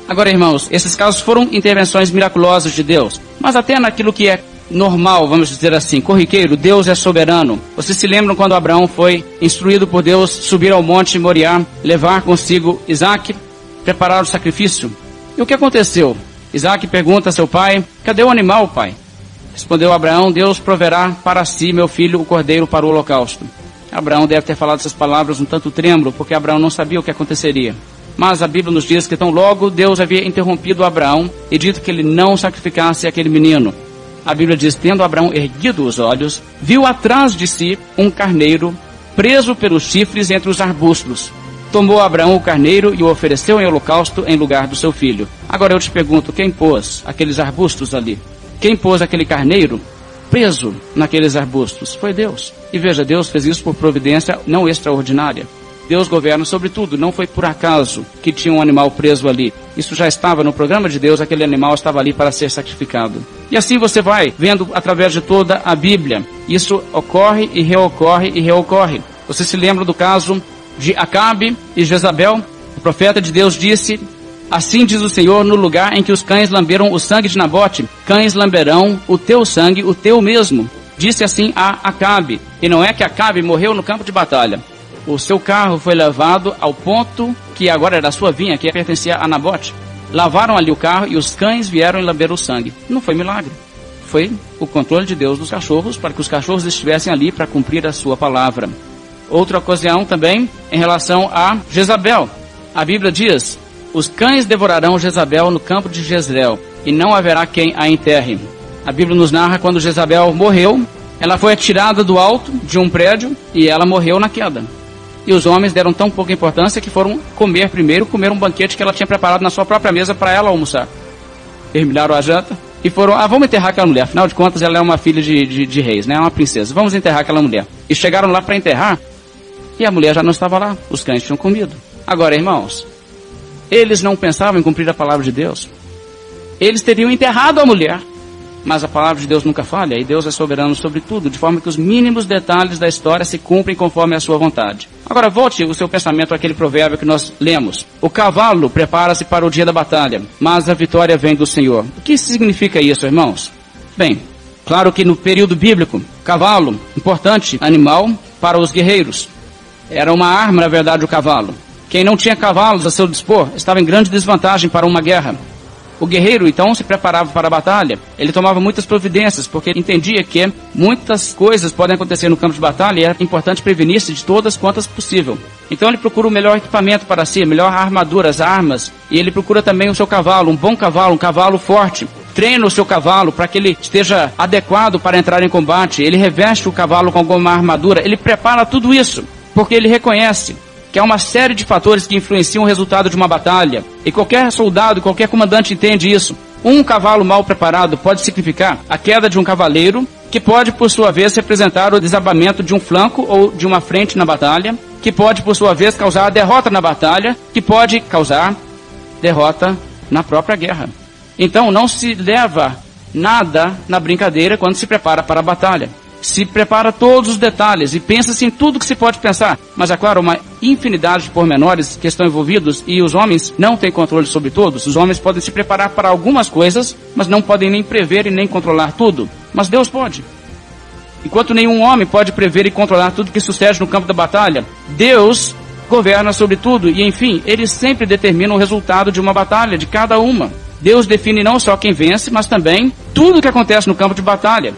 [0.08, 5.28] Agora, irmãos, esses casos foram intervenções miraculosas de Deus, mas até naquilo que é normal,
[5.28, 7.60] vamos dizer assim, corriqueiro, Deus é soberano.
[7.76, 12.82] Vocês se lembram quando Abraão foi instruído por Deus subir ao monte Moriá, levar consigo
[12.88, 13.36] Isaac,
[13.84, 14.92] preparar o sacrifício?
[15.38, 16.16] E o que aconteceu?
[16.54, 18.96] Isaac pergunta a seu pai: Cadê o animal, pai?
[19.54, 23.46] Respondeu Abraão: Deus proverá para si, meu filho, o cordeiro para o holocausto.
[23.92, 27.12] Abraão deve ter falado essas palavras um tanto trêmulo, porque Abraão não sabia o que
[27.12, 27.76] aconteceria.
[28.16, 31.90] Mas a Bíblia nos diz que tão logo Deus havia interrompido Abraão e dito que
[31.90, 33.74] ele não sacrificasse aquele menino.
[34.26, 38.76] A Bíblia diz: tendo Abraão erguido os olhos, viu atrás de si um carneiro
[39.16, 41.32] preso pelos chifres entre os arbustos.
[41.72, 45.28] Tomou Abraão o carneiro e o ofereceu em holocausto em lugar do seu filho.
[45.48, 48.20] Agora eu te pergunto: quem pôs aqueles arbustos ali?
[48.60, 49.80] Quem pôs aquele carneiro
[50.30, 51.96] preso naqueles arbustos?
[51.96, 52.54] Foi Deus.
[52.74, 55.48] E veja, Deus fez isso por providência não extraordinária.
[55.88, 59.52] Deus governa sobre tudo, não foi por acaso que tinha um animal preso ali.
[59.76, 63.26] Isso já estava no programa de Deus, aquele animal estava ali para ser sacrificado.
[63.50, 66.24] E assim você vai vendo através de toda a Bíblia.
[66.48, 69.02] Isso ocorre e reocorre e reocorre.
[69.28, 70.40] Você se lembra do caso
[70.78, 72.40] de Acabe e Jezabel?
[72.78, 74.00] O profeta de Deus disse:
[74.50, 77.88] Assim diz o Senhor, no lugar em que os cães lamberam o sangue de Nabote,
[78.06, 80.70] cães lamberão o teu sangue, o teu mesmo.
[80.98, 82.42] Disse assim a Acabe.
[82.62, 84.60] E não é que Acabe morreu no campo de batalha
[85.10, 89.28] o seu carro foi levado ao ponto que agora era sua vinha, que pertencia a
[89.28, 89.74] Nabote.
[90.12, 92.74] Lavaram ali o carro e os cães vieram e lamberam o sangue.
[92.88, 93.52] Não foi milagre.
[94.06, 97.86] Foi o controle de Deus dos cachorros para que os cachorros estivessem ali para cumprir
[97.86, 98.70] a sua palavra.
[99.30, 102.30] outra ocasião também em relação a Jezabel.
[102.74, 103.60] A Bíblia diz:
[103.94, 108.40] Os cães devorarão Jezabel no campo de Jezreel, e não haverá quem a enterre.
[108.86, 110.82] A Bíblia nos narra quando Jezabel morreu,
[111.20, 114.64] ela foi atirada do alto de um prédio e ela morreu na queda.
[115.28, 118.82] E os homens deram tão pouca importância que foram comer primeiro, comer um banquete que
[118.82, 120.88] ela tinha preparado na sua própria mesa para ela almoçar.
[121.74, 124.04] Terminaram a janta e foram, ah, vamos enterrar aquela mulher.
[124.04, 126.16] Afinal de contas, ela é uma filha de, de, de reis, né?
[126.16, 126.74] É uma princesa.
[126.74, 127.68] Vamos enterrar aquela mulher.
[127.90, 128.98] E chegaram lá para enterrar
[129.78, 130.78] e a mulher já não estava lá.
[130.90, 131.76] Os cães tinham comido.
[132.08, 132.88] Agora, irmãos,
[133.70, 135.70] eles não pensavam em cumprir a palavra de Deus.
[136.60, 138.02] Eles teriam enterrado a mulher
[138.64, 141.62] mas a palavra de Deus nunca falha e Deus é soberano sobre tudo, de forma
[141.62, 144.90] que os mínimos detalhes da história se cumprem conforme a sua vontade.
[145.10, 147.86] Agora volte o seu pensamento àquele provérbio que nós lemos.
[148.02, 151.86] O cavalo prepara-se para o dia da batalha, mas a vitória vem do Senhor.
[151.98, 153.52] O que significa isso, irmãos?
[153.96, 154.22] Bem,
[154.66, 159.30] claro que no período bíblico, cavalo, importante animal para os guerreiros.
[159.90, 161.54] Era uma arma, na verdade, o cavalo.
[161.90, 165.36] Quem não tinha cavalos a seu dispor estava em grande desvantagem para uma guerra.
[166.00, 167.98] O guerreiro então se preparava para a batalha.
[168.18, 173.00] Ele tomava muitas providências, porque entendia que muitas coisas podem acontecer no campo de batalha
[173.00, 175.38] e é importante prevenir-se de todas quantas possível.
[175.70, 179.62] Então ele procura o melhor equipamento para si, melhor armadura, as armas, e ele procura
[179.62, 182.08] também o seu cavalo, um bom cavalo, um cavalo forte.
[182.36, 186.04] Treina o seu cavalo para que ele esteja adequado para entrar em combate.
[186.04, 188.02] Ele reveste o cavalo com alguma armadura.
[188.06, 190.56] Ele prepara tudo isso, porque ele reconhece
[190.92, 193.84] que há uma série de fatores que influenciam o resultado de uma batalha.
[194.06, 196.36] E qualquer soldado, qualquer comandante entende isso.
[196.64, 201.12] Um cavalo mal preparado pode significar a queda de um cavaleiro, que pode, por sua
[201.12, 205.42] vez, representar o desabamento de um flanco ou de uma frente na batalha, que pode,
[205.42, 208.56] por sua vez, causar a derrota na batalha, que pode causar
[209.22, 209.78] derrota
[210.12, 210.90] na própria guerra.
[211.38, 212.76] Então, não se leva
[213.14, 215.90] nada na brincadeira quando se prepara para a batalha
[216.22, 219.58] se prepara todos os detalhes e pensa-se em tudo que se pode pensar.
[219.76, 223.92] Mas é claro, uma infinidade de pormenores que estão envolvidos e os homens não têm
[223.92, 224.86] controle sobre todos.
[224.86, 228.48] Os homens podem se preparar para algumas coisas, mas não podem nem prever e nem
[228.48, 229.30] controlar tudo.
[229.54, 230.24] Mas Deus pode.
[231.26, 235.54] Enquanto nenhum homem pode prever e controlar tudo que sucede no campo da batalha, Deus
[235.90, 240.20] governa sobre tudo e, enfim, ele sempre determina o resultado de uma batalha, de cada
[240.20, 240.52] uma.
[240.80, 244.22] Deus define não só quem vence, mas também tudo o que acontece no campo de
[244.22, 244.74] batalha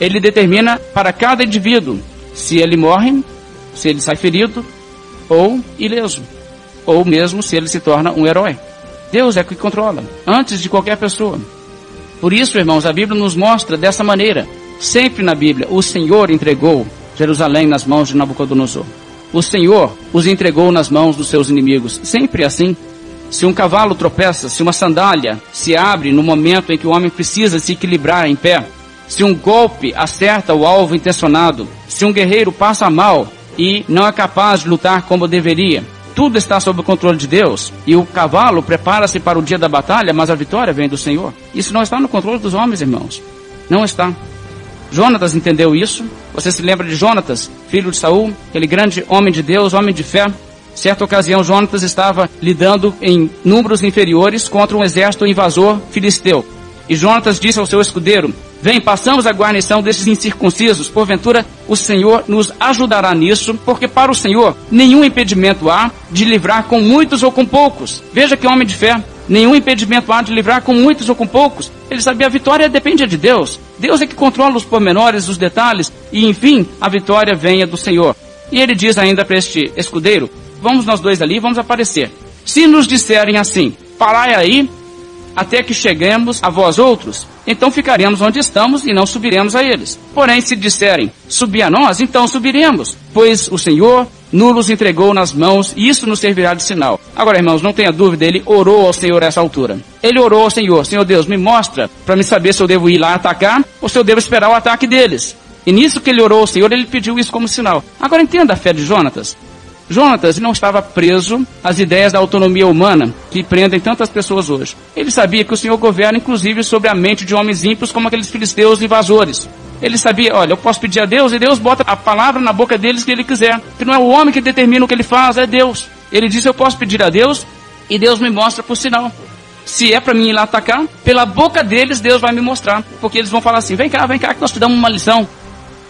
[0.00, 1.98] ele determina para cada indivíduo
[2.34, 3.22] se ele morre,
[3.74, 4.64] se ele sai ferido
[5.28, 6.22] ou ileso,
[6.86, 8.58] ou mesmo se ele se torna um herói.
[9.12, 11.38] Deus é que controla, antes de qualquer pessoa.
[12.20, 14.46] Por isso, irmãos, a Bíblia nos mostra dessa maneira.
[14.78, 16.86] Sempre na Bíblia, o Senhor entregou
[17.16, 18.84] Jerusalém nas mãos de Nabucodonosor.
[19.32, 22.00] O Senhor os entregou nas mãos dos seus inimigos.
[22.02, 22.76] Sempre assim.
[23.30, 27.08] Se um cavalo tropeça, se uma sandália se abre no momento em que o homem
[27.08, 28.66] precisa se equilibrar em pé,
[29.10, 33.26] se um golpe acerta o alvo intencionado, se um guerreiro passa mal
[33.58, 35.82] e não é capaz de lutar como deveria,
[36.14, 39.68] tudo está sob o controle de Deus e o cavalo prepara-se para o dia da
[39.68, 41.34] batalha, mas a vitória vem do Senhor.
[41.52, 43.20] Isso não está no controle dos homens, irmãos.
[43.68, 44.12] Não está.
[44.92, 46.04] Jonatas entendeu isso.
[46.32, 50.04] Você se lembra de Jonatas, filho de Saul, aquele grande homem de Deus, homem de
[50.04, 50.32] fé?
[50.72, 56.46] Certa ocasião, Jonatas estava lidando em números inferiores contra um exército invasor filisteu.
[56.90, 62.24] E Jonatas disse ao seu escudeiro: Vem, passamos a guarnição desses incircuncisos, porventura o Senhor
[62.26, 67.30] nos ajudará nisso, porque para o Senhor nenhum impedimento há de livrar com muitos ou
[67.30, 68.02] com poucos.
[68.12, 71.70] Veja que homem de fé, nenhum impedimento há de livrar com muitos ou com poucos.
[71.88, 73.60] Ele sabia a vitória depende de Deus.
[73.78, 78.16] Deus é que controla os pormenores, os detalhes, e enfim, a vitória venha do Senhor.
[78.50, 80.28] E ele diz ainda para este escudeiro:
[80.60, 82.10] Vamos nós dois ali, vamos aparecer.
[82.44, 84.68] Se nos disserem assim, parai aí,
[85.34, 89.98] até que cheguemos a vós outros, então ficaremos onde estamos e não subiremos a eles.
[90.14, 95.72] Porém, se disserem, subir a nós, então subiremos, pois o Senhor nos entregou nas mãos
[95.76, 97.00] e isso nos servirá de sinal.
[97.16, 99.78] Agora, irmãos, não tenha dúvida, ele orou ao Senhor a essa altura.
[100.02, 102.98] Ele orou ao Senhor, Senhor Deus, me mostra para me saber se eu devo ir
[102.98, 105.36] lá atacar ou se eu devo esperar o ataque deles.
[105.66, 107.84] E nisso que ele orou ao Senhor, ele pediu isso como sinal.
[108.00, 109.36] Agora entenda a fé de Jonatas.
[109.90, 114.76] Jonatas não estava preso às ideias da autonomia humana que prendem tantas pessoas hoje.
[114.94, 118.30] Ele sabia que o Senhor governa inclusive sobre a mente de homens ímpios como aqueles
[118.30, 119.48] filisteus invasores.
[119.82, 122.78] Ele sabia, olha, eu posso pedir a Deus e Deus bota a palavra na boca
[122.78, 123.60] deles que ele quiser.
[123.76, 125.88] Que não é o homem que determina o que ele faz, é Deus.
[126.12, 127.44] Ele disse, eu posso pedir a Deus
[127.88, 129.10] e Deus me mostra por sinal.
[129.64, 132.84] Se é para mim ir lá atacar, pela boca deles Deus vai me mostrar.
[133.00, 135.28] Porque eles vão falar assim, vem cá, vem cá que nós te damos uma lição.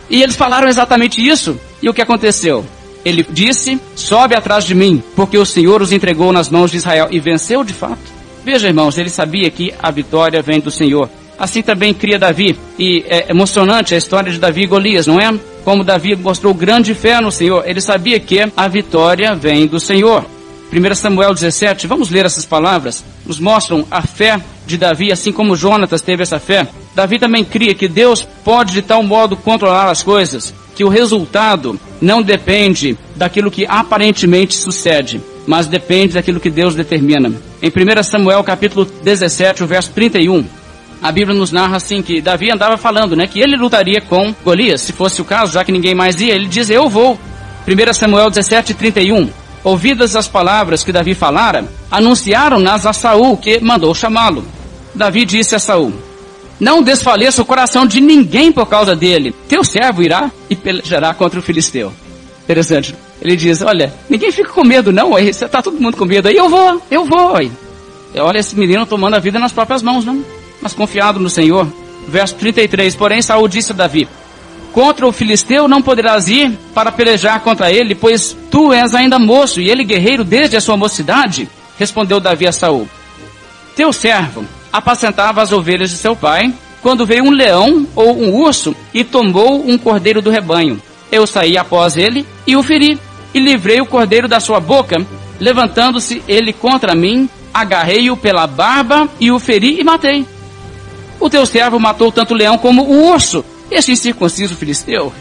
[0.08, 1.60] E eles falaram exatamente isso.
[1.82, 2.64] E o que aconteceu?
[3.04, 7.08] Ele disse: Sobe atrás de mim, porque o Senhor os entregou nas mãos de Israel
[7.10, 8.20] e venceu de fato.
[8.44, 11.08] Veja, irmãos, ele sabia que a vitória vem do Senhor.
[11.38, 12.56] Assim também cria Davi.
[12.78, 15.32] E é emocionante a história de Davi e Golias, não é?
[15.64, 20.24] como Davi mostrou grande fé no Senhor, ele sabia que a vitória vem do Senhor.
[20.72, 25.56] 1 Samuel 17, vamos ler essas palavras, nos mostram a fé de Davi, assim como
[25.56, 26.66] Jonatas teve essa fé.
[26.94, 31.78] Davi também cria que Deus pode de tal modo controlar as coisas que o resultado
[32.00, 37.32] não depende daquilo que aparentemente sucede, mas depende daquilo que Deus determina.
[37.62, 40.44] Em 1 Samuel capítulo 17, o verso 31,
[41.02, 44.80] a Bíblia nos narra assim que Davi andava falando, né, que ele lutaria com Golias,
[44.80, 47.18] se fosse o caso, já que ninguém mais ia, ele diz: "Eu vou".
[47.66, 49.28] 1 Samuel 17, 31.
[49.62, 54.44] Ouvidas as palavras que Davi falara, anunciaram-nas a Saul, que mandou chamá-lo.
[54.94, 55.92] Davi disse a Saul:
[56.60, 59.34] Não desfaleça o coração de ninguém por causa dele.
[59.48, 61.90] Teu servo irá e pelejará contra o filisteu.
[62.44, 62.94] Interessante.
[63.22, 65.16] Ele diz: Olha, ninguém fica com medo, não.
[65.16, 66.28] Aí você tá todo mundo com medo.
[66.28, 67.32] Aí eu vou, eu vou.
[68.16, 70.22] Olha esse menino tomando a vida nas próprias mãos, não?
[70.60, 71.66] Mas confiado no Senhor.
[72.06, 72.94] Verso 33.
[72.94, 74.06] Porém, Saul disse a Davi:
[74.72, 79.60] Contra o filisteu não poderás ir para pelejar contra ele, pois tu és ainda moço
[79.60, 81.48] e ele guerreiro desde a sua mocidade.
[81.78, 82.86] Respondeu Davi a Saul:
[83.74, 86.52] Teu servo apacentava as ovelhas de seu pai,
[86.82, 90.80] quando veio um leão ou um urso e tomou um cordeiro do rebanho.
[91.10, 92.98] Eu saí após ele e o feri,
[93.34, 94.96] e livrei o cordeiro da sua boca.
[95.38, 100.26] Levantando-se ele contra mim, agarrei-o pela barba e o feri e matei.
[101.18, 105.12] O teu servo matou tanto o leão como o urso, este incircunciso filisteu,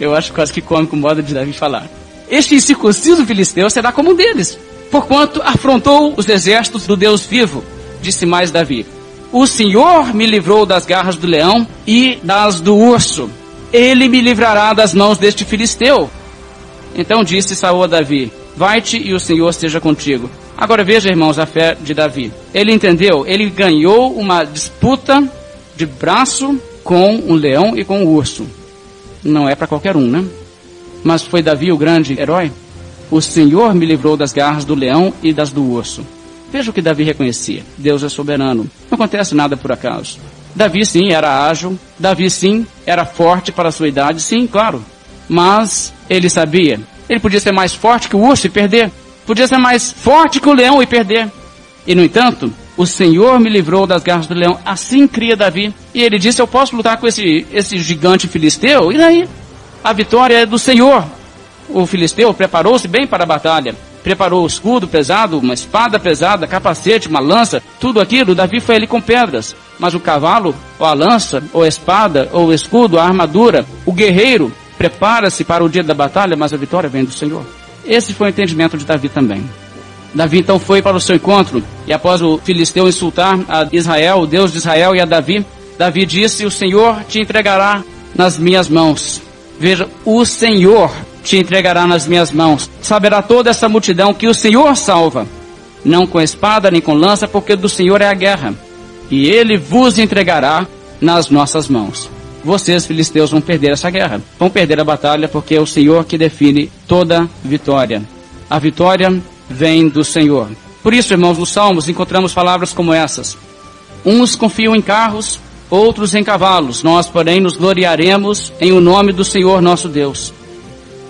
[0.00, 1.88] eu acho quase que cômico o modo de Davi falar.
[2.30, 4.58] Este incircunciso filisteu será como um deles,
[4.90, 7.64] porquanto afrontou os exércitos do Deus vivo,
[8.00, 8.86] disse mais Davi.
[9.32, 13.30] O Senhor me livrou das garras do leão e das do urso.
[13.72, 16.08] Ele me livrará das mãos deste filisteu.
[16.94, 20.30] Então disse Saul a Davi: Vai-te e o Senhor esteja contigo.
[20.56, 22.32] Agora veja, irmãos, a fé de Davi.
[22.52, 25.22] Ele entendeu, ele ganhou uma disputa
[25.76, 28.46] de braço com um leão e com um urso.
[29.22, 30.24] Não é para qualquer um, né?
[31.04, 32.50] Mas foi Davi o grande herói?
[33.10, 36.04] O Senhor me livrou das garras do leão e das do urso.
[36.50, 38.68] Veja o que Davi reconhecia: Deus é soberano.
[38.90, 40.18] Não acontece nada por acaso.
[40.54, 44.84] Davi sim era ágil, Davi sim era forte para a sua idade, sim, claro.
[45.28, 48.90] Mas ele sabia, ele podia ser mais forte que o urso e perder.
[49.26, 51.30] Podia ser mais forte que o leão e perder.
[51.86, 54.58] E no entanto, o Senhor me livrou das garras do leão.
[54.64, 55.74] Assim cria Davi.
[55.92, 58.90] E ele disse: Eu posso lutar com esse, esse gigante filisteu?
[58.90, 59.28] E daí?
[59.82, 61.04] A vitória é do Senhor.
[61.68, 63.74] O filisteu preparou-se bem para a batalha.
[64.02, 68.34] Preparou o escudo pesado, uma espada pesada, capacete, uma lança, tudo aquilo.
[68.34, 69.54] Davi foi ali com pedras.
[69.78, 73.92] Mas o cavalo, ou a lança, ou a espada, ou o escudo, a armadura, o
[73.92, 77.44] guerreiro, prepara-se para o dia da batalha, mas a vitória vem do Senhor.
[77.84, 79.44] Esse foi o entendimento de Davi também.
[80.14, 84.26] Davi então foi para o seu encontro, e após o filisteu insultar a Israel, o
[84.26, 85.44] Deus de Israel e a Davi,
[85.78, 87.84] Davi disse: O Senhor te entregará
[88.14, 89.22] nas minhas mãos.
[89.60, 90.90] Veja, o Senhor
[91.22, 92.70] te entregará nas minhas mãos.
[92.80, 95.26] Saberá toda essa multidão que o Senhor salva,
[95.84, 98.54] não com espada nem com lança, porque do Senhor é a guerra,
[99.10, 100.66] e ele vos entregará
[101.00, 102.10] nas nossas mãos.
[102.44, 106.16] Vocês, filisteus, vão perder essa guerra, vão perder a batalha, porque é o Senhor que
[106.16, 108.02] define toda vitória.
[108.48, 110.48] A vitória vem do Senhor.
[110.82, 113.36] Por isso, irmãos, nos Salmos encontramos palavras como essas.
[114.04, 116.82] Uns confiam em carros, outros em cavalos.
[116.82, 120.32] Nós, porém, nos gloriaremos em o nome do Senhor nosso Deus.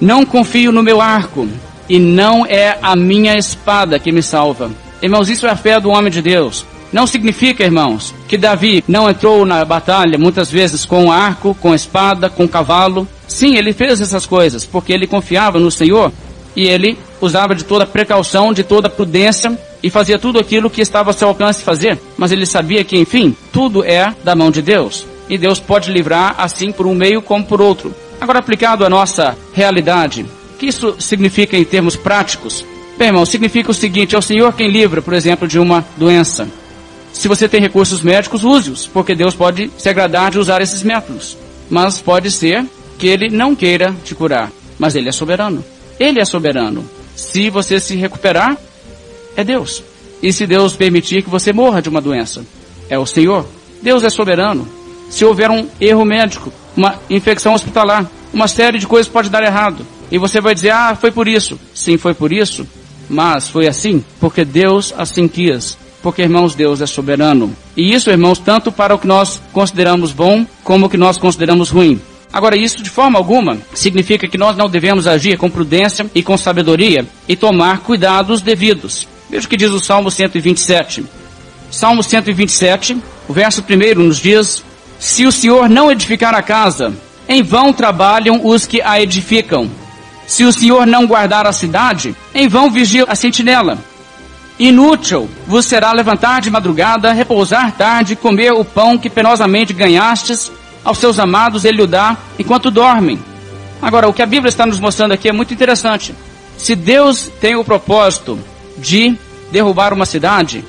[0.00, 1.48] Não confio no meu arco,
[1.88, 4.70] e não é a minha espada que me salva.
[5.02, 6.64] Irmãos, isso é a fé do homem de Deus.
[6.92, 12.30] Não significa, irmãos, que Davi não entrou na batalha muitas vezes com arco, com espada,
[12.30, 13.06] com cavalo.
[13.26, 16.10] Sim, ele fez essas coisas porque ele confiava no Senhor
[16.56, 21.10] e ele usava de toda precaução, de toda prudência e fazia tudo aquilo que estava
[21.10, 21.98] ao seu alcance fazer.
[22.16, 25.06] Mas ele sabia que, enfim, tudo é da mão de Deus.
[25.28, 27.94] E Deus pode livrar assim por um meio como por outro.
[28.20, 32.64] Agora, aplicado à nossa realidade, o que isso significa em termos práticos?
[32.96, 36.48] Bem, irmão, significa o seguinte: é o Senhor quem livra, por exemplo, de uma doença.
[37.12, 41.36] Se você tem recursos médicos, use-os, porque Deus pode se agradar de usar esses métodos.
[41.70, 42.64] Mas pode ser
[42.98, 45.64] que Ele não queira te curar, mas Ele é soberano.
[45.98, 46.84] Ele é soberano.
[47.14, 48.56] Se você se recuperar,
[49.36, 49.82] é Deus.
[50.22, 52.44] E se Deus permitir que você morra de uma doença,
[52.88, 53.46] é o Senhor.
[53.82, 54.68] Deus é soberano.
[55.08, 59.84] Se houver um erro médico, uma infecção hospitalar, uma série de coisas pode dar errado.
[60.12, 61.58] E você vai dizer, ah, foi por isso.
[61.74, 62.66] Sim, foi por isso.
[63.10, 65.76] Mas foi assim, porque Deus assim quis.
[66.00, 67.52] Porque, irmãos, Deus é soberano.
[67.76, 71.70] E isso, irmãos, tanto para o que nós consideramos bom, como o que nós consideramos
[71.70, 72.00] ruim.
[72.32, 76.36] Agora, isso de forma alguma significa que nós não devemos agir com prudência e com
[76.36, 79.08] sabedoria e tomar cuidados devidos.
[79.28, 81.04] Veja o que diz o Salmo 127.
[81.70, 84.62] Salmo 127, o verso primeiro nos diz:
[84.98, 86.92] Se o Senhor não edificar a casa,
[87.28, 89.70] em vão trabalham os que a edificam.
[90.26, 93.78] Se o Senhor não guardar a cidade, em vão vigia a sentinela.
[94.58, 100.50] Inútil vos será levantar de madrugada, repousar tarde, comer o pão que penosamente ganhastes,
[100.84, 103.18] aos seus amados ele o dá enquanto dormem.
[103.80, 106.12] Agora, o que a Bíblia está nos mostrando aqui é muito interessante.
[106.56, 108.36] Se Deus tem o propósito
[108.76, 109.16] de
[109.52, 110.64] derrubar uma cidade,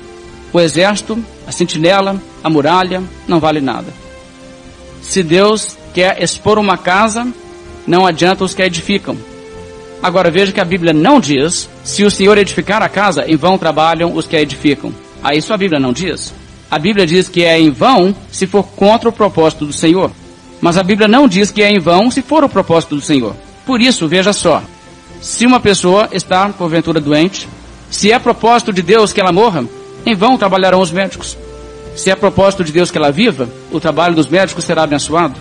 [0.52, 3.99] o exército, a sentinela, a muralha, não vale nada.
[5.02, 7.26] Se Deus quer expor uma casa,
[7.86, 9.16] não adianta os que a edificam.
[10.02, 13.58] Agora veja que a Bíblia não diz, se o Senhor edificar a casa, em vão
[13.58, 14.94] trabalham os que a edificam.
[15.22, 16.32] Aí isso a Bíblia não diz.
[16.70, 20.10] A Bíblia diz que é em vão se for contra o propósito do Senhor.
[20.60, 23.34] Mas a Bíblia não diz que é em vão se for o propósito do Senhor.
[23.66, 24.62] Por isso, veja só.
[25.20, 27.48] Se uma pessoa está, porventura, doente,
[27.90, 29.64] se é propósito de Deus que ela morra,
[30.06, 31.36] em vão trabalharão os médicos.
[32.00, 35.38] Se é propósito de Deus que ela viva, o trabalho dos médicos será abençoado.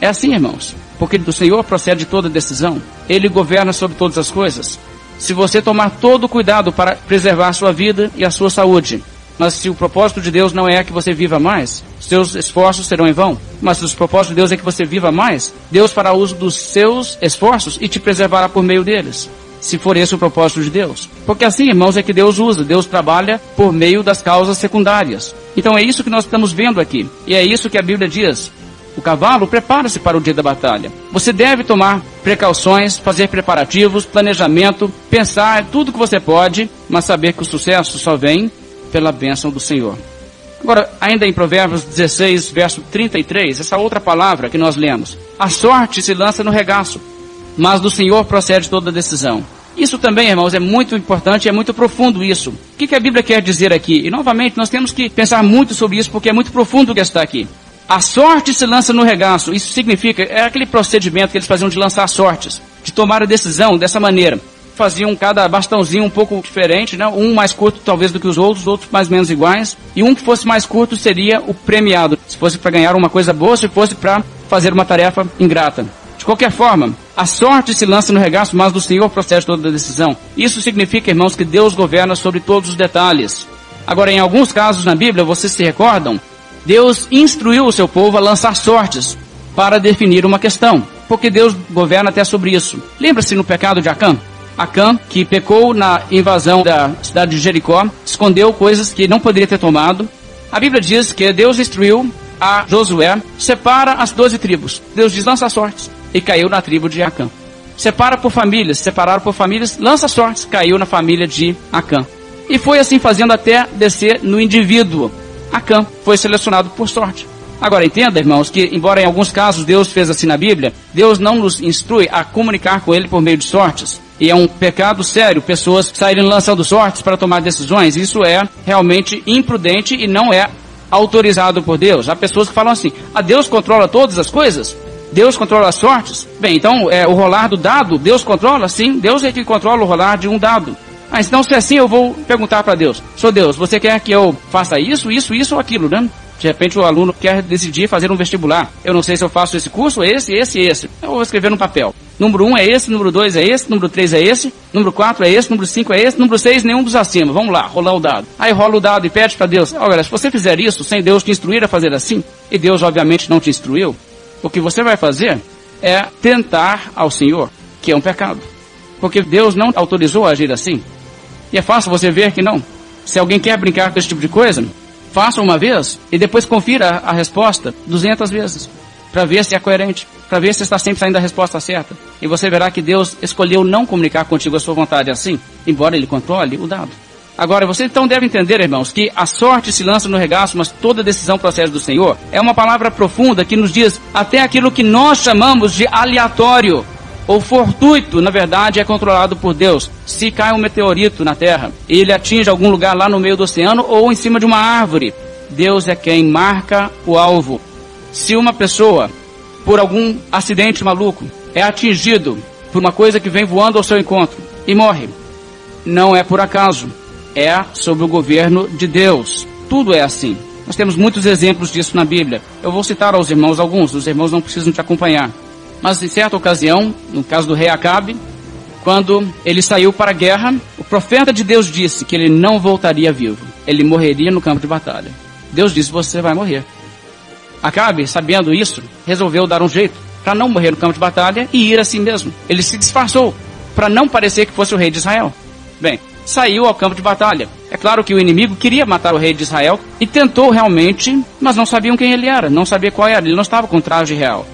[0.00, 2.80] É assim, irmãos, porque do Senhor procede toda decisão.
[3.06, 4.78] Ele governa sobre todas as coisas.
[5.18, 9.04] Se você tomar todo o cuidado para preservar a sua vida e a sua saúde,
[9.38, 13.06] mas se o propósito de Deus não é que você viva mais, seus esforços serão
[13.06, 13.38] em vão.
[13.60, 16.54] Mas se o propósito de Deus é que você viva mais, Deus fará uso dos
[16.54, 19.28] seus esforços e te preservará por meio deles.
[19.60, 21.08] Se for esse o propósito de Deus.
[21.26, 22.64] Porque assim, irmãos, é que Deus usa.
[22.64, 25.34] Deus trabalha por meio das causas secundárias.
[25.56, 27.08] Então é isso que nós estamos vendo aqui.
[27.26, 28.50] E é isso que a Bíblia diz.
[28.96, 30.90] O cavalo prepara-se para o dia da batalha.
[31.12, 37.42] Você deve tomar precauções, fazer preparativos, planejamento, pensar tudo que você pode, mas saber que
[37.42, 38.50] o sucesso só vem
[38.90, 39.96] pela bênção do Senhor.
[40.62, 45.16] Agora, ainda em Provérbios 16, verso 33, essa outra palavra que nós lemos.
[45.38, 47.00] A sorte se lança no regaço,
[47.56, 49.44] mas do Senhor procede toda decisão.
[49.76, 52.50] Isso também, irmãos, é muito importante, é muito profundo isso.
[52.50, 54.06] O que, a Bíblia quer dizer aqui?
[54.06, 57.00] E novamente, nós temos que pensar muito sobre isso, porque é muito profundo o que
[57.00, 57.46] está aqui.
[57.88, 59.54] A sorte se lança no regaço.
[59.54, 63.78] Isso significa, é aquele procedimento que eles faziam de lançar sortes, de tomar a decisão
[63.78, 64.38] dessa maneira.
[64.74, 67.06] Faziam cada bastãozinho um pouco diferente, né?
[67.06, 69.76] um mais curto talvez do que os outros, outros mais menos iguais.
[69.94, 73.32] E um que fosse mais curto seria o premiado, se fosse para ganhar uma coisa
[73.32, 75.99] boa, se fosse para fazer uma tarefa ingrata.
[76.20, 79.72] De qualquer forma, a sorte se lança no regaço, mas do Senhor procede toda a
[79.72, 80.14] decisão.
[80.36, 83.48] Isso significa, irmãos, que Deus governa sobre todos os detalhes.
[83.86, 86.20] Agora, em alguns casos na Bíblia, vocês se recordam,
[86.66, 89.16] Deus instruiu o seu povo a lançar sortes
[89.56, 92.78] para definir uma questão, porque Deus governa até sobre isso.
[93.00, 94.14] Lembra-se no pecado de Acã?
[94.58, 99.58] Acã, que pecou na invasão da cidade de Jericó, escondeu coisas que não poderia ter
[99.58, 100.06] tomado.
[100.52, 104.82] A Bíblia diz que Deus instruiu a Josué, separa as doze tribos.
[104.94, 105.90] Deus diz, lança sortes.
[106.12, 107.28] E caiu na tribo de Acã.
[107.76, 112.04] Separa por famílias, separaram por famílias, lança sortes, caiu na família de Acã.
[112.48, 115.10] E foi assim fazendo até descer no indivíduo.
[115.52, 117.26] Acã foi selecionado por sorte.
[117.60, 121.36] Agora entenda, irmãos, que embora em alguns casos Deus fez assim na Bíblia, Deus não
[121.36, 124.00] nos instrui a comunicar com Ele por meio de sortes.
[124.18, 127.96] E é um pecado sério pessoas saírem lançando sortes para tomar decisões.
[127.96, 130.48] Isso é realmente imprudente e não é
[130.90, 132.08] autorizado por Deus.
[132.08, 134.76] Há pessoas que falam assim: a ah, Deus controla todas as coisas?
[135.12, 136.26] Deus controla as sortes?
[136.38, 138.68] Bem, então é, o rolar do dado, Deus controla?
[138.68, 140.76] Sim, Deus é que controla o rolar de um dado.
[141.10, 143.02] Ah, então se é assim eu vou perguntar para Deus.
[143.16, 146.08] Sou Deus, você quer que eu faça isso, isso, isso ou aquilo, né?
[146.38, 148.70] De repente o aluno quer decidir fazer um vestibular.
[148.82, 150.88] Eu não sei se eu faço esse curso, esse, esse e esse.
[151.02, 151.94] Eu vou escrever no papel.
[152.18, 155.24] Número 1 um é esse, número 2 é esse, número 3 é esse, número 4
[155.24, 157.30] é esse, número 5 é esse, número 6 nenhum dos acima.
[157.32, 158.26] Vamos lá, rolar o dado.
[158.38, 159.74] Aí rola o dado e pede para Deus.
[159.74, 163.28] Olha, se você fizer isso sem Deus te instruir a fazer assim, e Deus obviamente
[163.28, 163.94] não te instruiu,
[164.42, 165.40] o que você vai fazer
[165.82, 168.40] é tentar ao Senhor, que é um pecado.
[169.00, 170.82] Porque Deus não autorizou a agir assim.
[171.52, 172.62] E é fácil você ver que não.
[173.04, 174.64] Se alguém quer brincar com esse tipo de coisa,
[175.12, 178.68] faça uma vez e depois confira a resposta 200 vezes.
[179.10, 181.96] Para ver se é coerente, para ver se está sempre saindo a resposta certa.
[182.22, 186.06] E você verá que Deus escolheu não comunicar contigo a sua vontade assim, embora Ele
[186.06, 186.90] controle o dado.
[187.36, 191.02] Agora, você então deve entender, irmãos, que a sorte se lança no regaço, mas toda
[191.02, 192.16] decisão procede do Senhor.
[192.30, 196.84] É uma palavra profunda que nos diz até aquilo que nós chamamos de aleatório
[197.26, 199.90] ou fortuito, na verdade, é controlado por Deus.
[200.04, 203.84] Se cai um meteorito na Terra, ele atinge algum lugar lá no meio do oceano
[203.88, 205.14] ou em cima de uma árvore,
[205.50, 207.60] Deus é quem marca o alvo.
[208.12, 209.10] Se uma pessoa,
[209.64, 211.24] por algum acidente maluco,
[211.54, 212.38] é atingido
[212.72, 215.08] por uma coisa que vem voando ao seu encontro e morre,
[215.84, 216.90] não é por acaso,
[217.34, 219.46] é sob o governo de Deus.
[219.68, 220.36] Tudo é assim.
[220.66, 222.40] Nós temos muitos exemplos disso na Bíblia.
[222.62, 225.30] Eu vou citar aos irmãos alguns, os irmãos não precisam te acompanhar.
[225.82, 228.16] Mas em certa ocasião, no caso do rei Acabe,
[228.82, 233.12] quando ele saiu para a guerra, o profeta de Deus disse que ele não voltaria
[233.12, 233.44] vivo.
[233.66, 235.10] Ele morreria no campo de batalha.
[235.52, 236.64] Deus disse: Você vai morrer.
[237.62, 239.94] Acabe, sabendo isso, resolveu dar um jeito.
[240.24, 242.32] para não morrer no campo de batalha e ir assim mesmo.
[242.48, 243.34] Ele se disfarçou
[243.74, 245.32] para não parecer que fosse o rei de Israel.
[245.80, 245.98] Bem,
[246.30, 247.48] saiu ao campo de batalha.
[247.70, 251.56] É claro que o inimigo queria matar o rei de Israel e tentou realmente, mas
[251.56, 254.46] não sabiam quem ele era, não sabia qual era, ele não estava com traje real.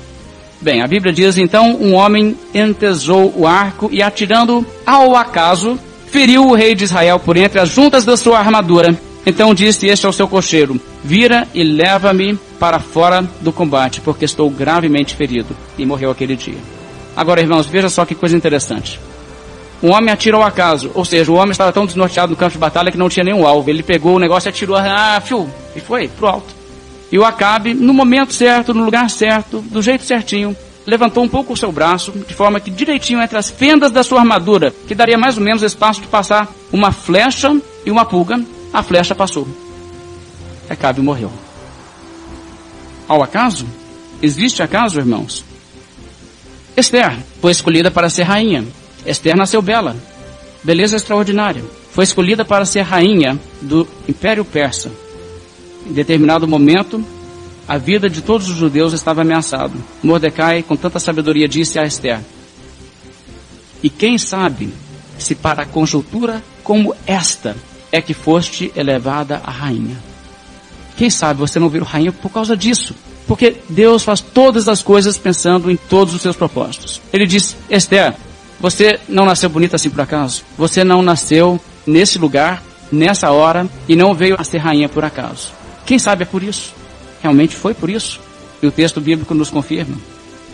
[0.60, 5.78] Bem, a Bíblia diz então: um homem entesou o arco e, atirando ao acaso,
[6.10, 8.96] feriu o rei de Israel por entre as juntas da sua armadura.
[9.26, 14.48] Então disse este ao seu cocheiro: Vira e leva-me para fora do combate, porque estou
[14.48, 15.54] gravemente ferido.
[15.76, 16.58] E morreu aquele dia.
[17.14, 18.98] Agora, irmãos, veja só que coisa interessante.
[19.82, 22.58] Um homem atira ao acaso, ou seja, o homem estava tão desnorteado no campo de
[22.58, 23.68] batalha que não tinha nenhum alvo.
[23.68, 26.54] Ele pegou o negócio e atirou, ah, fio, e foi pro alto.
[27.12, 30.56] E o Acabe, no momento certo, no lugar certo, do jeito certinho,
[30.86, 34.20] levantou um pouco o seu braço, de forma que direitinho entre as fendas da sua
[34.20, 37.54] armadura, que daria mais ou menos espaço de passar uma flecha
[37.84, 38.40] e uma pulga,
[38.72, 39.46] a flecha passou.
[40.68, 41.30] Acabe morreu.
[43.08, 43.66] Ao acaso?
[44.22, 45.44] Existe acaso, irmãos?
[46.76, 48.64] Esther foi escolhida para ser rainha.
[49.06, 49.96] Esther nasceu bela,
[50.62, 51.64] beleza extraordinária.
[51.92, 54.90] Foi escolhida para ser rainha do Império Persa.
[55.86, 57.02] Em determinado momento,
[57.68, 59.72] a vida de todos os judeus estava ameaçada.
[60.02, 62.20] Mordecai, com tanta sabedoria, disse a Esther:
[63.82, 64.72] E quem sabe
[65.18, 67.56] se para a conjuntura como esta
[67.90, 69.96] é que foste elevada a rainha?
[70.96, 72.94] Quem sabe você não virou rainha por causa disso?
[73.26, 77.00] Porque Deus faz todas as coisas pensando em todos os seus propósitos.
[77.12, 78.14] Ele diz: Esther,
[78.60, 80.42] você não nasceu bonita assim por acaso.
[80.56, 85.52] Você não nasceu nesse lugar, nessa hora, e não veio a ser rainha por acaso.
[85.84, 86.74] Quem sabe é por isso.
[87.22, 88.20] Realmente foi por isso.
[88.62, 89.96] E o texto bíblico nos confirma.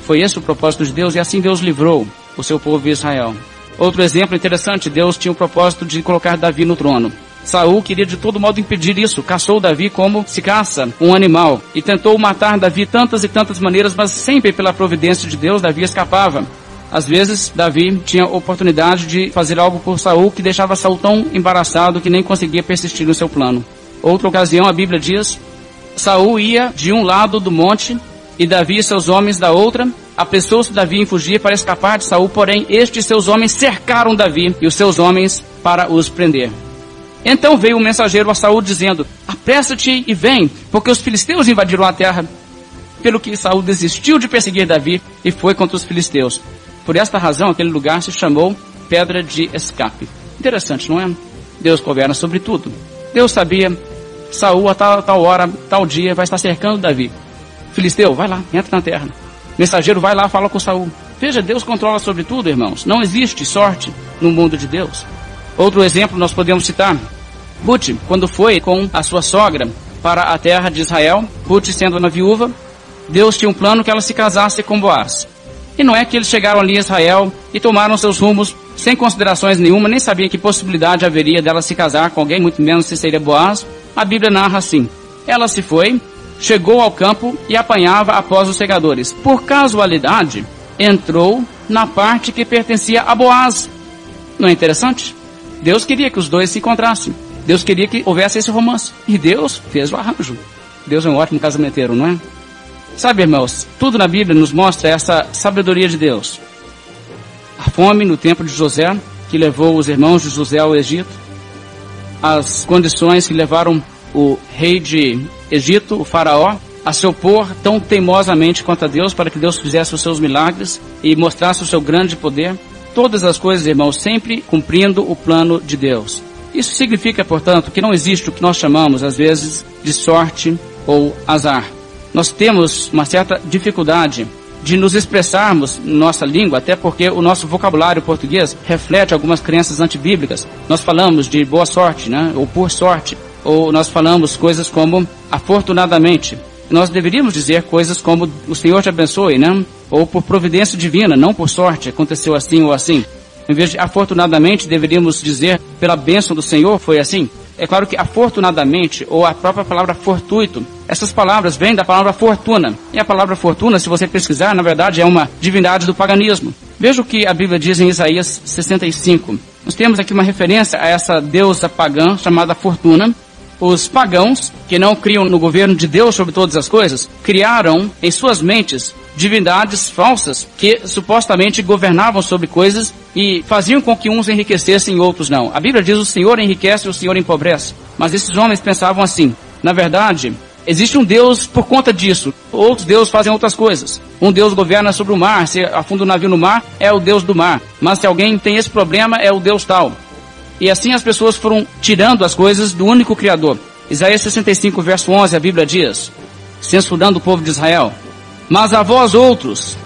[0.05, 3.35] Foi esse o propósito de Deus e assim Deus livrou o seu povo Israel.
[3.79, 7.13] Outro exemplo interessante, Deus tinha o propósito de colocar Davi no trono.
[7.45, 11.83] Saul queria de todo modo impedir isso, caçou Davi como se caça um animal e
[11.83, 16.45] tentou matar Davi tantas e tantas maneiras, mas sempre pela providência de Deus Davi escapava.
[16.93, 22.03] Às vezes Davi tinha oportunidade de fazer algo por Saul que deixava Saul tão embaraçado
[22.03, 23.65] que nem conseguia persistir no seu plano.
[24.03, 25.39] Outra ocasião a Bíblia diz
[25.97, 27.97] Saul ia de um lado do monte
[28.39, 29.89] e Davi e seus homens da outra.
[30.15, 34.67] Apressou-se Davi em fugir para escapar de Saul, porém estes seus homens cercaram Davi e
[34.67, 36.51] os seus homens para os prender.
[37.25, 41.85] Então veio o um mensageiro a Saul dizendo: Apressa-te e vem, porque os filisteus invadiram
[41.85, 42.27] a terra.
[43.03, 46.41] Pelo que Saul desistiu de perseguir Davi e foi contra os filisteus.
[46.85, 48.57] Por esta razão, aquele lugar se chamou
[48.89, 50.09] Pedra de Escape.
[50.39, 51.11] Interessante, não é?
[51.61, 52.73] Deus governa sobre tudo.
[53.15, 53.77] Deus sabia
[54.31, 57.11] Saul a tal, tal hora, tal dia, vai estar cercando Davi.
[57.73, 59.09] Filisteu, vai lá, entra na terra.
[59.59, 60.91] Mensageiro, vai lá, fala com Saul.
[61.21, 62.85] Veja, Deus controla sobre tudo, irmãos.
[62.85, 65.07] Não existe sorte no mundo de Deus.
[65.57, 66.97] Outro exemplo nós podemos citar.
[67.65, 69.69] Ruth, quando foi com a sua sogra
[70.03, 72.51] para a terra de Israel, Ruth sendo uma viúva,
[73.09, 75.29] Deus tinha um plano que ela se casasse com Boaz.
[75.79, 79.59] E não é que eles chegaram ali em Israel e tomaram seus rumos sem considerações
[79.59, 83.21] nenhuma, nem sabiam que possibilidade haveria dela se casar com alguém, muito menos se seria
[83.21, 83.67] Boaz.
[83.95, 84.89] A Bíblia narra assim:
[85.27, 86.01] Ela se foi,
[86.41, 89.13] chegou ao campo e apanhava após os segadores.
[89.13, 90.45] Por casualidade,
[90.79, 93.69] entrou na parte que pertencia a Boaz.
[94.39, 95.15] Não é interessante?
[95.63, 97.15] Deus queria que os dois se encontrassem.
[97.47, 98.93] Deus queria que houvesse esse romance.
[99.07, 100.37] E Deus fez o arranjo.
[100.87, 102.19] Deus é um ótimo casamenteiro, não é?
[102.97, 106.39] Sabe, irmãos, tudo na Bíblia nos mostra essa sabedoria de Deus.
[107.59, 108.97] A fome no tempo de José,
[109.31, 111.11] que levou os irmãos de José ao Egito.
[112.23, 113.83] As condições que levaram
[114.15, 119.39] o rei de Egito, o faraó, a se opor tão teimosamente contra Deus para que
[119.39, 122.57] Deus fizesse os seus milagres e mostrasse o seu grande poder.
[122.95, 126.23] Todas as coisas, irmãos, sempre cumprindo o plano de Deus.
[126.55, 131.17] Isso significa, portanto, que não existe o que nós chamamos, às vezes, de sorte ou
[131.27, 131.65] azar.
[132.13, 134.27] Nós temos uma certa dificuldade
[134.63, 140.47] de nos expressarmos nossa língua, até porque o nosso vocabulário português reflete algumas crenças antibíblicas.
[140.69, 142.33] Nós falamos de boa sorte, né?
[142.37, 146.39] ou por sorte, ou nós falamos coisas como afortunadamente.
[146.71, 149.63] Nós deveríamos dizer coisas como o Senhor te abençoe, né?
[149.91, 153.05] Ou por providência divina, não por sorte, aconteceu assim ou assim.
[153.49, 157.29] Em vez de afortunadamente, deveríamos dizer pela bênção do Senhor foi assim.
[157.59, 162.75] É claro que afortunadamente, ou a própria palavra fortuito, essas palavras vêm da palavra fortuna.
[162.93, 166.53] E a palavra fortuna, se você pesquisar, na verdade é uma divindade do paganismo.
[166.79, 169.39] Veja o que a Bíblia diz em Isaías 65.
[169.65, 173.15] Nós temos aqui uma referência a essa deusa pagã chamada Fortuna,
[173.63, 178.11] os pagãos, que não criam no governo de Deus sobre todas as coisas, criaram em
[178.11, 184.97] suas mentes divindades falsas que supostamente governavam sobre coisas e faziam com que uns enriquecessem
[184.97, 185.53] e outros não.
[185.55, 187.73] A Bíblia diz o Senhor enriquece e o Senhor empobrece.
[187.97, 189.33] Mas esses homens pensavam assim:
[189.63, 190.35] na verdade,
[190.65, 192.33] Existe um Deus por conta disso.
[192.53, 194.01] Outros deuses fazem outras coisas.
[194.21, 195.49] Um Deus governa sobre o mar.
[195.49, 197.61] Se afunda o um navio no mar, é o Deus do mar.
[197.81, 199.93] Mas se alguém tem esse problema, é o Deus tal.
[200.63, 203.59] E assim as pessoas foram tirando as coisas do único Criador.
[203.91, 206.13] Isaías 65, verso 11, a Bíblia diz,
[206.61, 207.93] censurando o povo de Israel.
[208.49, 209.77] Mas a vós outros,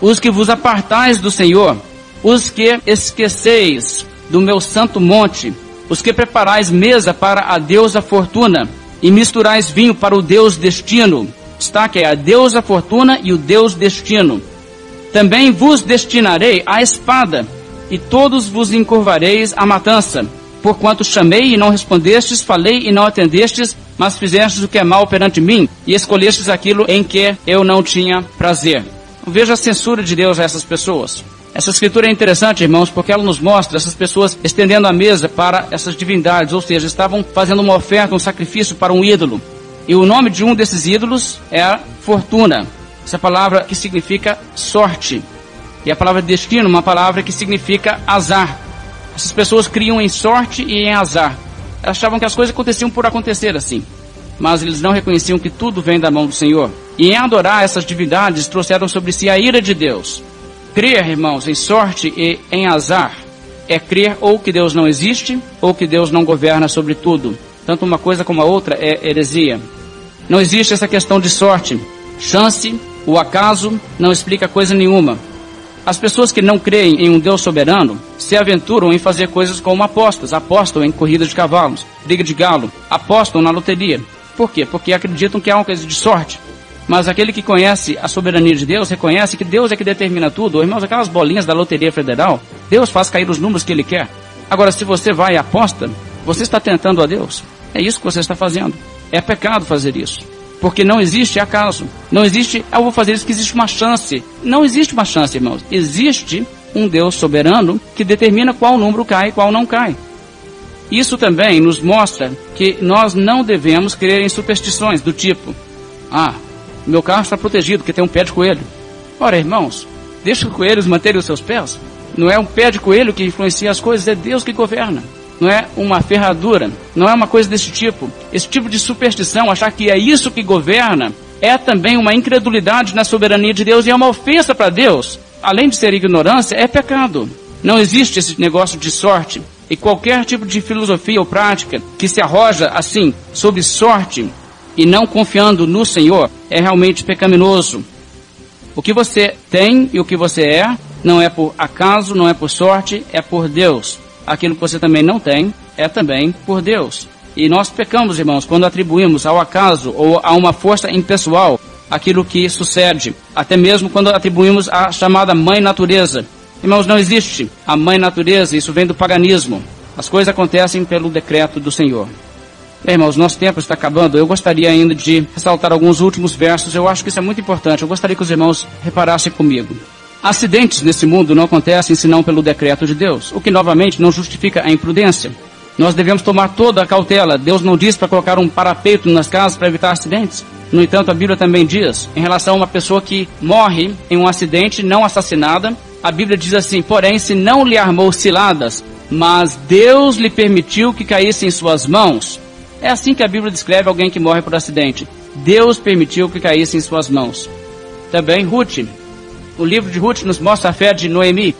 [0.00, 1.76] os que vos apartais do Senhor,
[2.22, 5.52] os que esqueceis do meu santo monte,
[5.88, 8.68] os que preparais mesa para a deusa fortuna,
[9.02, 11.26] e misturais vinho para o Deus destino.
[11.58, 14.40] Destaque é a deusa fortuna e o Deus destino.
[15.12, 17.44] Também vos destinarei a espada,
[17.90, 20.26] e todos vos encurvareis à matança.
[20.62, 25.06] Porquanto chamei e não respondestes, falei e não atendestes, mas fizestes o que é mal
[25.06, 28.84] perante mim, e escolhestes aquilo em que eu não tinha prazer.
[29.26, 31.24] Veja a censura de Deus a essas pessoas.
[31.52, 35.66] Essa escritura é interessante, irmãos, porque ela nos mostra essas pessoas estendendo a mesa para
[35.70, 39.40] essas divindades, ou seja, estavam fazendo uma oferta, um sacrifício para um ídolo.
[39.88, 42.66] E o nome de um desses ídolos é fortuna.
[43.04, 45.22] Essa palavra que significa sorte.
[45.84, 48.58] E a palavra destino, uma palavra que significa azar.
[49.14, 51.36] Essas pessoas criam em sorte e em azar.
[51.82, 53.82] Elas achavam que as coisas aconteciam por acontecer assim.
[54.38, 56.70] Mas eles não reconheciam que tudo vem da mão do Senhor.
[56.98, 60.22] E em adorar essas divindades, trouxeram sobre si a ira de Deus.
[60.74, 63.12] Crer, irmãos, em sorte e em azar
[63.70, 67.38] é crer ou que Deus não existe ou que Deus não governa sobre tudo.
[67.64, 69.60] Tanto uma coisa como a outra é heresia.
[70.28, 71.80] Não existe essa questão de sorte.
[72.18, 75.16] Chance, o acaso, não explica coisa nenhuma.
[75.90, 79.82] As pessoas que não creem em um Deus soberano se aventuram em fazer coisas como
[79.82, 84.00] apostas, apostam em corrida de cavalos, briga de galo, apostam na loteria.
[84.36, 84.64] Por quê?
[84.64, 86.38] Porque acreditam que é uma coisa de sorte.
[86.86, 90.62] Mas aquele que conhece a soberania de Deus reconhece que Deus é que determina tudo.
[90.62, 94.08] Irmãos, aquelas bolinhas da Loteria Federal, Deus faz cair os números que Ele quer.
[94.48, 95.90] Agora, se você vai e aposta,
[96.24, 97.42] você está tentando a Deus.
[97.74, 98.74] É isso que você está fazendo.
[99.10, 100.20] É pecado fazer isso.
[100.60, 101.86] Porque não existe acaso.
[102.10, 104.22] Não existe, ah, eu vou fazer isso que existe uma chance.
[104.42, 105.64] Não existe uma chance, irmãos.
[105.70, 109.96] Existe um Deus soberano que determina qual número cai e qual não cai.
[110.90, 115.54] Isso também nos mostra que nós não devemos crer em superstições do tipo:
[116.10, 116.34] ah,
[116.86, 118.60] meu carro está protegido porque tem um pé de coelho.
[119.18, 119.86] Ora, irmãos,
[120.24, 121.78] deixa os coelhos manterem os seus pés.
[122.16, 125.02] Não é um pé de coelho que influencia as coisas, é Deus que governa.
[125.40, 128.10] Não é uma ferradura, não é uma coisa desse tipo.
[128.32, 133.04] Esse tipo de superstição, achar que é isso que governa, é também uma incredulidade na
[133.04, 135.18] soberania de Deus e é uma ofensa para Deus.
[135.42, 137.28] Além de ser ignorância, é pecado.
[137.62, 139.40] Não existe esse negócio de sorte.
[139.70, 144.28] E qualquer tipo de filosofia ou prática que se arroja assim sobre sorte
[144.76, 147.84] e não confiando no Senhor é realmente pecaminoso.
[148.74, 152.34] O que você tem e o que você é não é por acaso, não é
[152.34, 153.98] por sorte, é por Deus.
[154.30, 157.08] Aquilo que você também não tem é também por Deus.
[157.36, 161.60] E nós pecamos, irmãos, quando atribuímos ao acaso ou a uma força impessoal
[161.90, 166.24] aquilo que sucede, até mesmo quando atribuímos a chamada mãe natureza.
[166.62, 169.64] Irmãos, não existe a mãe natureza, isso vem do paganismo.
[169.96, 172.06] As coisas acontecem pelo decreto do Senhor.
[172.84, 174.16] Bem, irmãos, nosso tempo está acabando.
[174.16, 176.72] Eu gostaria ainda de ressaltar alguns últimos versos.
[176.72, 177.82] Eu acho que isso é muito importante.
[177.82, 179.74] Eu gostaria que os irmãos reparassem comigo.
[180.22, 184.62] Acidentes nesse mundo não acontecem senão pelo decreto de Deus, o que novamente não justifica
[184.64, 185.32] a imprudência.
[185.78, 187.38] Nós devemos tomar toda a cautela.
[187.38, 190.44] Deus não diz para colocar um parapeito nas casas para evitar acidentes.
[190.70, 194.28] No entanto, a Bíblia também diz, em relação a uma pessoa que morre em um
[194.28, 200.16] acidente não assassinada, a Bíblia diz assim: porém, se não lhe armou ciladas, mas Deus
[200.16, 202.38] lhe permitiu que caísse em suas mãos,
[202.82, 205.08] é assim que a Bíblia descreve alguém que morre por acidente.
[205.36, 207.48] Deus permitiu que caísse em suas mãos.
[208.12, 208.80] Também Ruth.
[209.58, 211.54] O livro de Ruth nos mostra a fé de Noemi.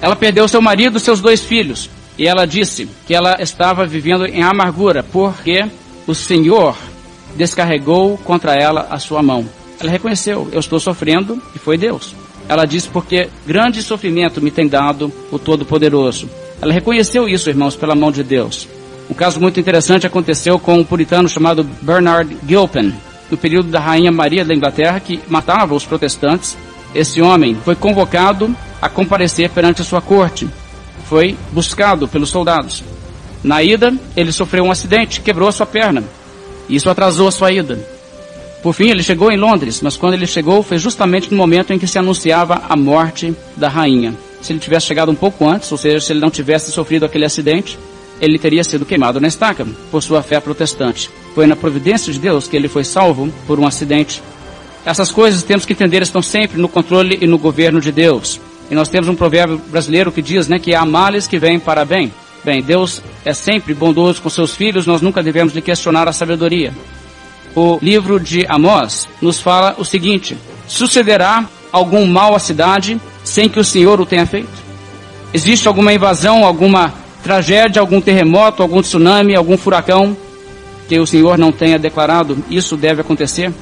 [0.00, 1.90] Ela perdeu seu marido e seus dois filhos.
[2.18, 5.64] E ela disse que ela estava vivendo em amargura porque
[6.06, 6.76] o Senhor
[7.36, 9.46] descarregou contra ela a sua mão.
[9.80, 12.14] Ela reconheceu: Eu estou sofrendo e foi Deus.
[12.48, 16.28] Ela disse: Porque grande sofrimento me tem dado o Todo-Poderoso.
[16.60, 18.68] Ela reconheceu isso, irmãos, pela mão de Deus.
[19.08, 22.92] Um caso muito interessante aconteceu com um puritano chamado Bernard Gilpin,
[23.30, 26.56] no período da Rainha Maria da Inglaterra, que matava os protestantes.
[26.94, 30.48] Esse homem foi convocado a comparecer perante a sua corte.
[31.08, 32.82] Foi buscado pelos soldados.
[33.42, 36.04] Na ida, ele sofreu um acidente, quebrou a sua perna.
[36.68, 37.78] Isso atrasou a sua ida.
[38.62, 41.78] Por fim, ele chegou em Londres, mas quando ele chegou, foi justamente no momento em
[41.78, 44.14] que se anunciava a morte da rainha.
[44.42, 47.24] Se ele tivesse chegado um pouco antes, ou seja, se ele não tivesse sofrido aquele
[47.24, 47.78] acidente,
[48.20, 51.10] ele teria sido queimado na estaca por sua fé protestante.
[51.34, 54.22] Foi na providência de Deus que ele foi salvo por um acidente.
[54.84, 58.40] Essas coisas temos que entender estão sempre no controle e no governo de Deus.
[58.70, 61.84] E nós temos um provérbio brasileiro que diz, né, que há males que vêm para
[61.84, 62.12] bem.
[62.42, 66.72] Bem, Deus é sempre bondoso com seus filhos, nós nunca devemos lhe questionar a sabedoria.
[67.54, 73.60] o livro de Amós nos fala o seguinte: sucederá algum mal à cidade sem que
[73.60, 74.48] o Senhor o tenha feito?
[75.34, 80.16] Existe alguma invasão, alguma tragédia, algum terremoto, algum tsunami, algum furacão
[80.88, 82.38] que o Senhor não tenha declarado?
[82.48, 83.52] Isso deve acontecer.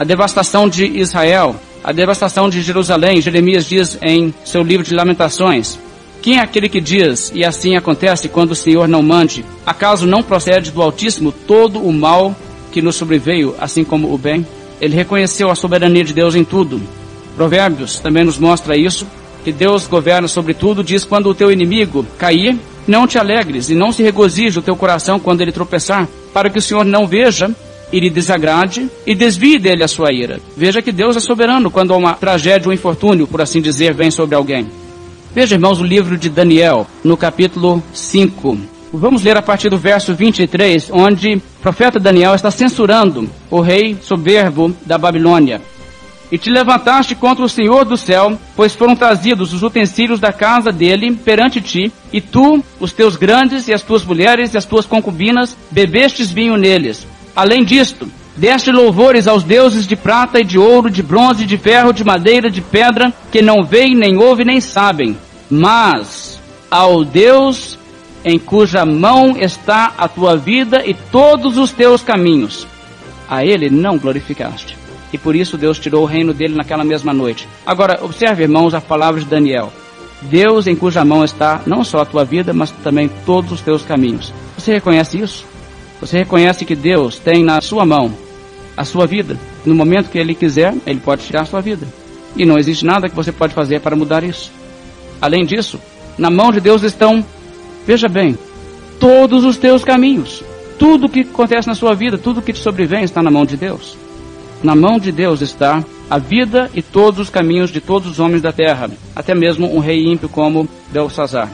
[0.00, 5.78] A devastação de Israel, a devastação de Jerusalém, Jeremias diz em seu livro de Lamentações:
[6.22, 9.44] quem é aquele que diz, e assim acontece quando o Senhor não mande?
[9.66, 12.34] Acaso não procede do Altíssimo todo o mal
[12.72, 14.46] que nos sobreveio, assim como o bem?
[14.80, 16.80] Ele reconheceu a soberania de Deus em tudo.
[17.36, 19.06] Provérbios também nos mostra isso,
[19.44, 23.74] que Deus governa sobre tudo, diz quando o teu inimigo cair, não te alegres e
[23.74, 27.54] não se regozije o teu coração quando ele tropeçar, para que o Senhor não veja
[27.92, 30.40] e lhe desagrade e desvie dele a sua ira.
[30.56, 34.34] Veja que Deus é soberano quando uma tragédia ou infortúnio, por assim dizer, vem sobre
[34.34, 34.66] alguém.
[35.34, 38.58] Veja, irmãos, o livro de Daniel, no capítulo 5.
[38.92, 43.96] Vamos ler a partir do verso 23, onde o profeta Daniel está censurando o rei
[44.02, 45.60] soberbo da Babilônia.
[46.32, 50.72] E te levantaste contra o Senhor do céu, pois foram trazidos os utensílios da casa
[50.72, 54.86] dele perante ti, e tu, os teus grandes e as tuas mulheres e as tuas
[54.86, 57.06] concubinas, bebestes vinho neles.
[57.34, 58.08] Além disto,
[58.40, 62.50] Deste louvores aos deuses de prata e de ouro, de bronze, de ferro, de madeira,
[62.50, 65.14] de pedra, que não veem, nem ouvem, nem sabem.
[65.50, 67.78] Mas ao Deus
[68.24, 72.66] em cuja mão está a tua vida e todos os teus caminhos,
[73.28, 74.74] a Ele não glorificaste.
[75.12, 77.48] E por isso Deus tirou o reino dele naquela mesma noite.
[77.66, 79.72] Agora, observe, irmãos, a palavra de Daniel.
[80.22, 83.82] Deus em cuja mão está não só a tua vida, mas também todos os teus
[83.82, 84.32] caminhos.
[84.56, 85.44] Você reconhece isso?
[86.00, 88.12] Você reconhece que Deus tem na sua mão
[88.76, 89.36] a sua vida.
[89.64, 91.86] No momento que Ele quiser, Ele pode tirar a sua vida.
[92.36, 94.50] E não existe nada que você pode fazer para mudar isso.
[95.20, 95.78] Além disso,
[96.16, 97.24] na mão de Deus estão,
[97.86, 98.38] veja bem,
[98.98, 100.42] todos os teus caminhos.
[100.78, 103.98] Tudo que acontece na sua vida, tudo que te sobrevém está na mão de Deus.
[104.62, 108.42] Na mão de Deus está a vida e todos os caminhos de todos os homens
[108.42, 111.50] da terra, até mesmo um rei ímpio como Belsazar.